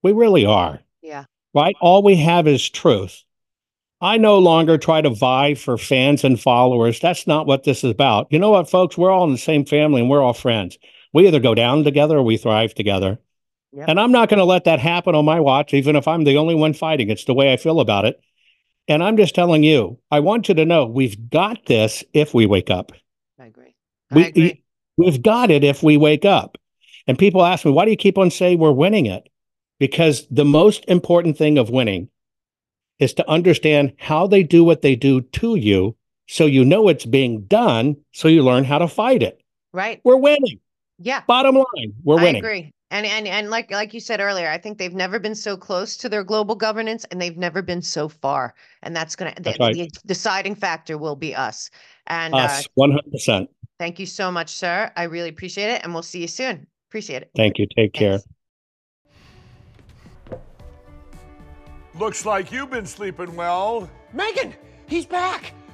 [0.01, 0.79] We really are.
[1.01, 1.25] Yeah.
[1.53, 1.75] Right?
[1.79, 3.23] All we have is truth.
[4.01, 6.99] I no longer try to vie for fans and followers.
[6.99, 8.27] That's not what this is about.
[8.31, 8.97] You know what, folks?
[8.97, 10.77] We're all in the same family and we're all friends
[11.13, 13.19] we either go down together or we thrive together.
[13.71, 13.89] Yep.
[13.89, 16.37] And I'm not going to let that happen on my watch, even if I'm the
[16.37, 17.09] only one fighting.
[17.09, 18.19] It's the way I feel about it.
[18.87, 22.45] And I'm just telling you, I want you to know we've got this if we
[22.45, 22.91] wake up.
[23.39, 23.75] I agree.
[24.11, 24.63] I we, agree.
[24.97, 26.57] We've got it if we wake up.
[27.07, 29.27] And people ask me, why do you keep on saying we're winning it?
[29.79, 32.09] Because the most important thing of winning
[32.99, 35.95] is to understand how they do what they do to you
[36.27, 39.41] so you know it's being done so you learn how to fight it.
[39.73, 39.99] Right.
[40.03, 40.59] We're winning.
[41.03, 41.21] Yeah.
[41.27, 42.35] Bottom line, we're winning.
[42.35, 42.73] I agree.
[42.91, 45.97] And and and like like you said earlier, I think they've never been so close
[45.97, 48.53] to their global governance, and they've never been so far.
[48.83, 49.73] And that's going to the, right.
[49.73, 51.69] the, deciding factor will be us.
[52.07, 53.49] And us, uh, one hundred percent.
[53.79, 54.91] Thank you so much, sir.
[54.95, 56.67] I really appreciate it, and we'll see you soon.
[56.89, 57.31] Appreciate it.
[57.35, 57.65] Thank you.
[57.75, 58.23] Take Thanks.
[60.29, 60.39] care.
[61.99, 63.89] Looks like you've been sleeping well.
[64.13, 64.53] Megan,
[64.87, 65.53] he's back.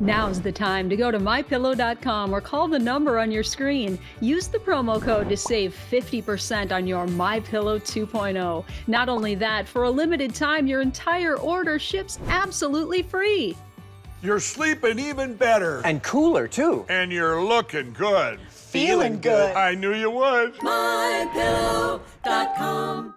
[0.00, 3.98] Now's the time to go to mypillow.com or call the number on your screen.
[4.20, 8.64] Use the promo code to save 50% on your MyPillow 2.0.
[8.86, 13.56] Not only that, for a limited time, your entire order ships absolutely free.
[14.22, 15.80] You're sleeping even better.
[15.84, 16.86] And cooler, too.
[16.88, 18.40] And you're looking good.
[18.50, 19.54] Feeling good.
[19.56, 20.54] I knew you would.
[20.54, 23.14] MyPillow.com.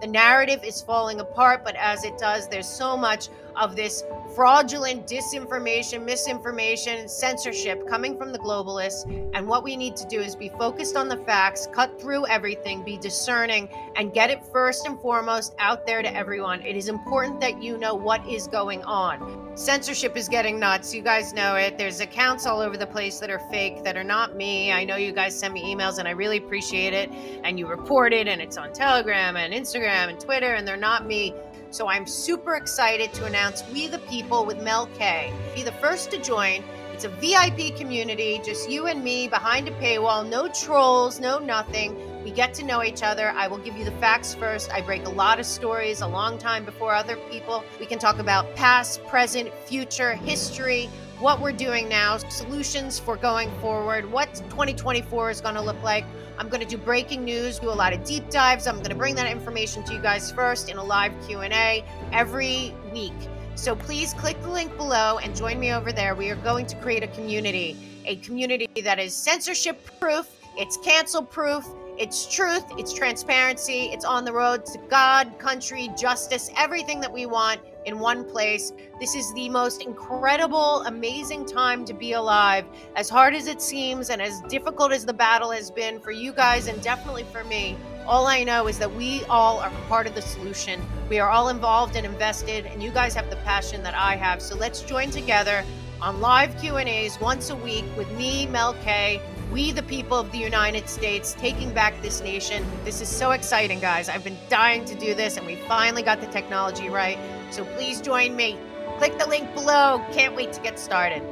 [0.00, 5.06] The narrative is falling apart, but as it does, there's so much of this fraudulent
[5.06, 9.04] disinformation, misinformation, censorship coming from the globalists.
[9.34, 12.82] And what we need to do is be focused on the facts, cut through everything,
[12.82, 16.62] be discerning, and get it first and foremost out there to everyone.
[16.62, 19.50] It is important that you know what is going on.
[19.54, 20.94] Censorship is getting nuts.
[20.94, 21.76] You guys know it.
[21.76, 24.72] There's accounts all over the place that are fake, that are not me.
[24.72, 27.10] I know you guys send me emails and I really appreciate it.
[27.44, 31.06] And you report it, and it's on Telegram and Instagram and Twitter, and they're not
[31.06, 31.34] me.
[31.72, 35.32] So I'm super excited to announce We the People with Mel K.
[35.54, 36.62] Be the first to join.
[36.92, 41.96] It's a VIP community, just you and me behind a paywall, no trolls, no nothing.
[42.24, 43.30] We get to know each other.
[43.30, 44.70] I will give you the facts first.
[44.70, 47.64] I break a lot of stories a long time before other people.
[47.80, 50.90] We can talk about past, present, future, history,
[51.22, 56.04] what we're doing now, solutions for going forward, what 2024 is going to look like.
[56.36, 58.66] I'm going to do breaking news, do a lot of deep dives.
[58.66, 62.74] I'm going to bring that information to you guys first in a live Q&A every
[62.92, 63.12] week.
[63.54, 66.16] So please click the link below and join me over there.
[66.16, 71.22] We are going to create a community, a community that is censorship proof, it's cancel
[71.22, 71.64] proof,
[71.98, 77.26] It's truth, it's transparency, it's on the road to God, country, justice, everything that we
[77.26, 78.72] want in one place.
[79.00, 82.64] This is the most incredible, amazing time to be alive.
[82.96, 86.32] As hard as it seems and as difficult as the battle has been for you
[86.32, 87.76] guys and definitely for me,
[88.06, 90.80] all I know is that we all are part of the solution.
[91.08, 94.42] We are all involved and invested and you guys have the passion that I have.
[94.42, 95.64] So let's join together
[96.00, 99.20] on live Q&As once a week with me, Mel K,
[99.52, 102.64] we the people of the United States taking back this nation.
[102.84, 104.08] This is so exciting, guys.
[104.08, 107.18] I've been dying to do this and we finally got the technology right.
[107.52, 108.58] So please join me.
[108.96, 110.02] Click the link below.
[110.10, 111.22] Can't wait to get started.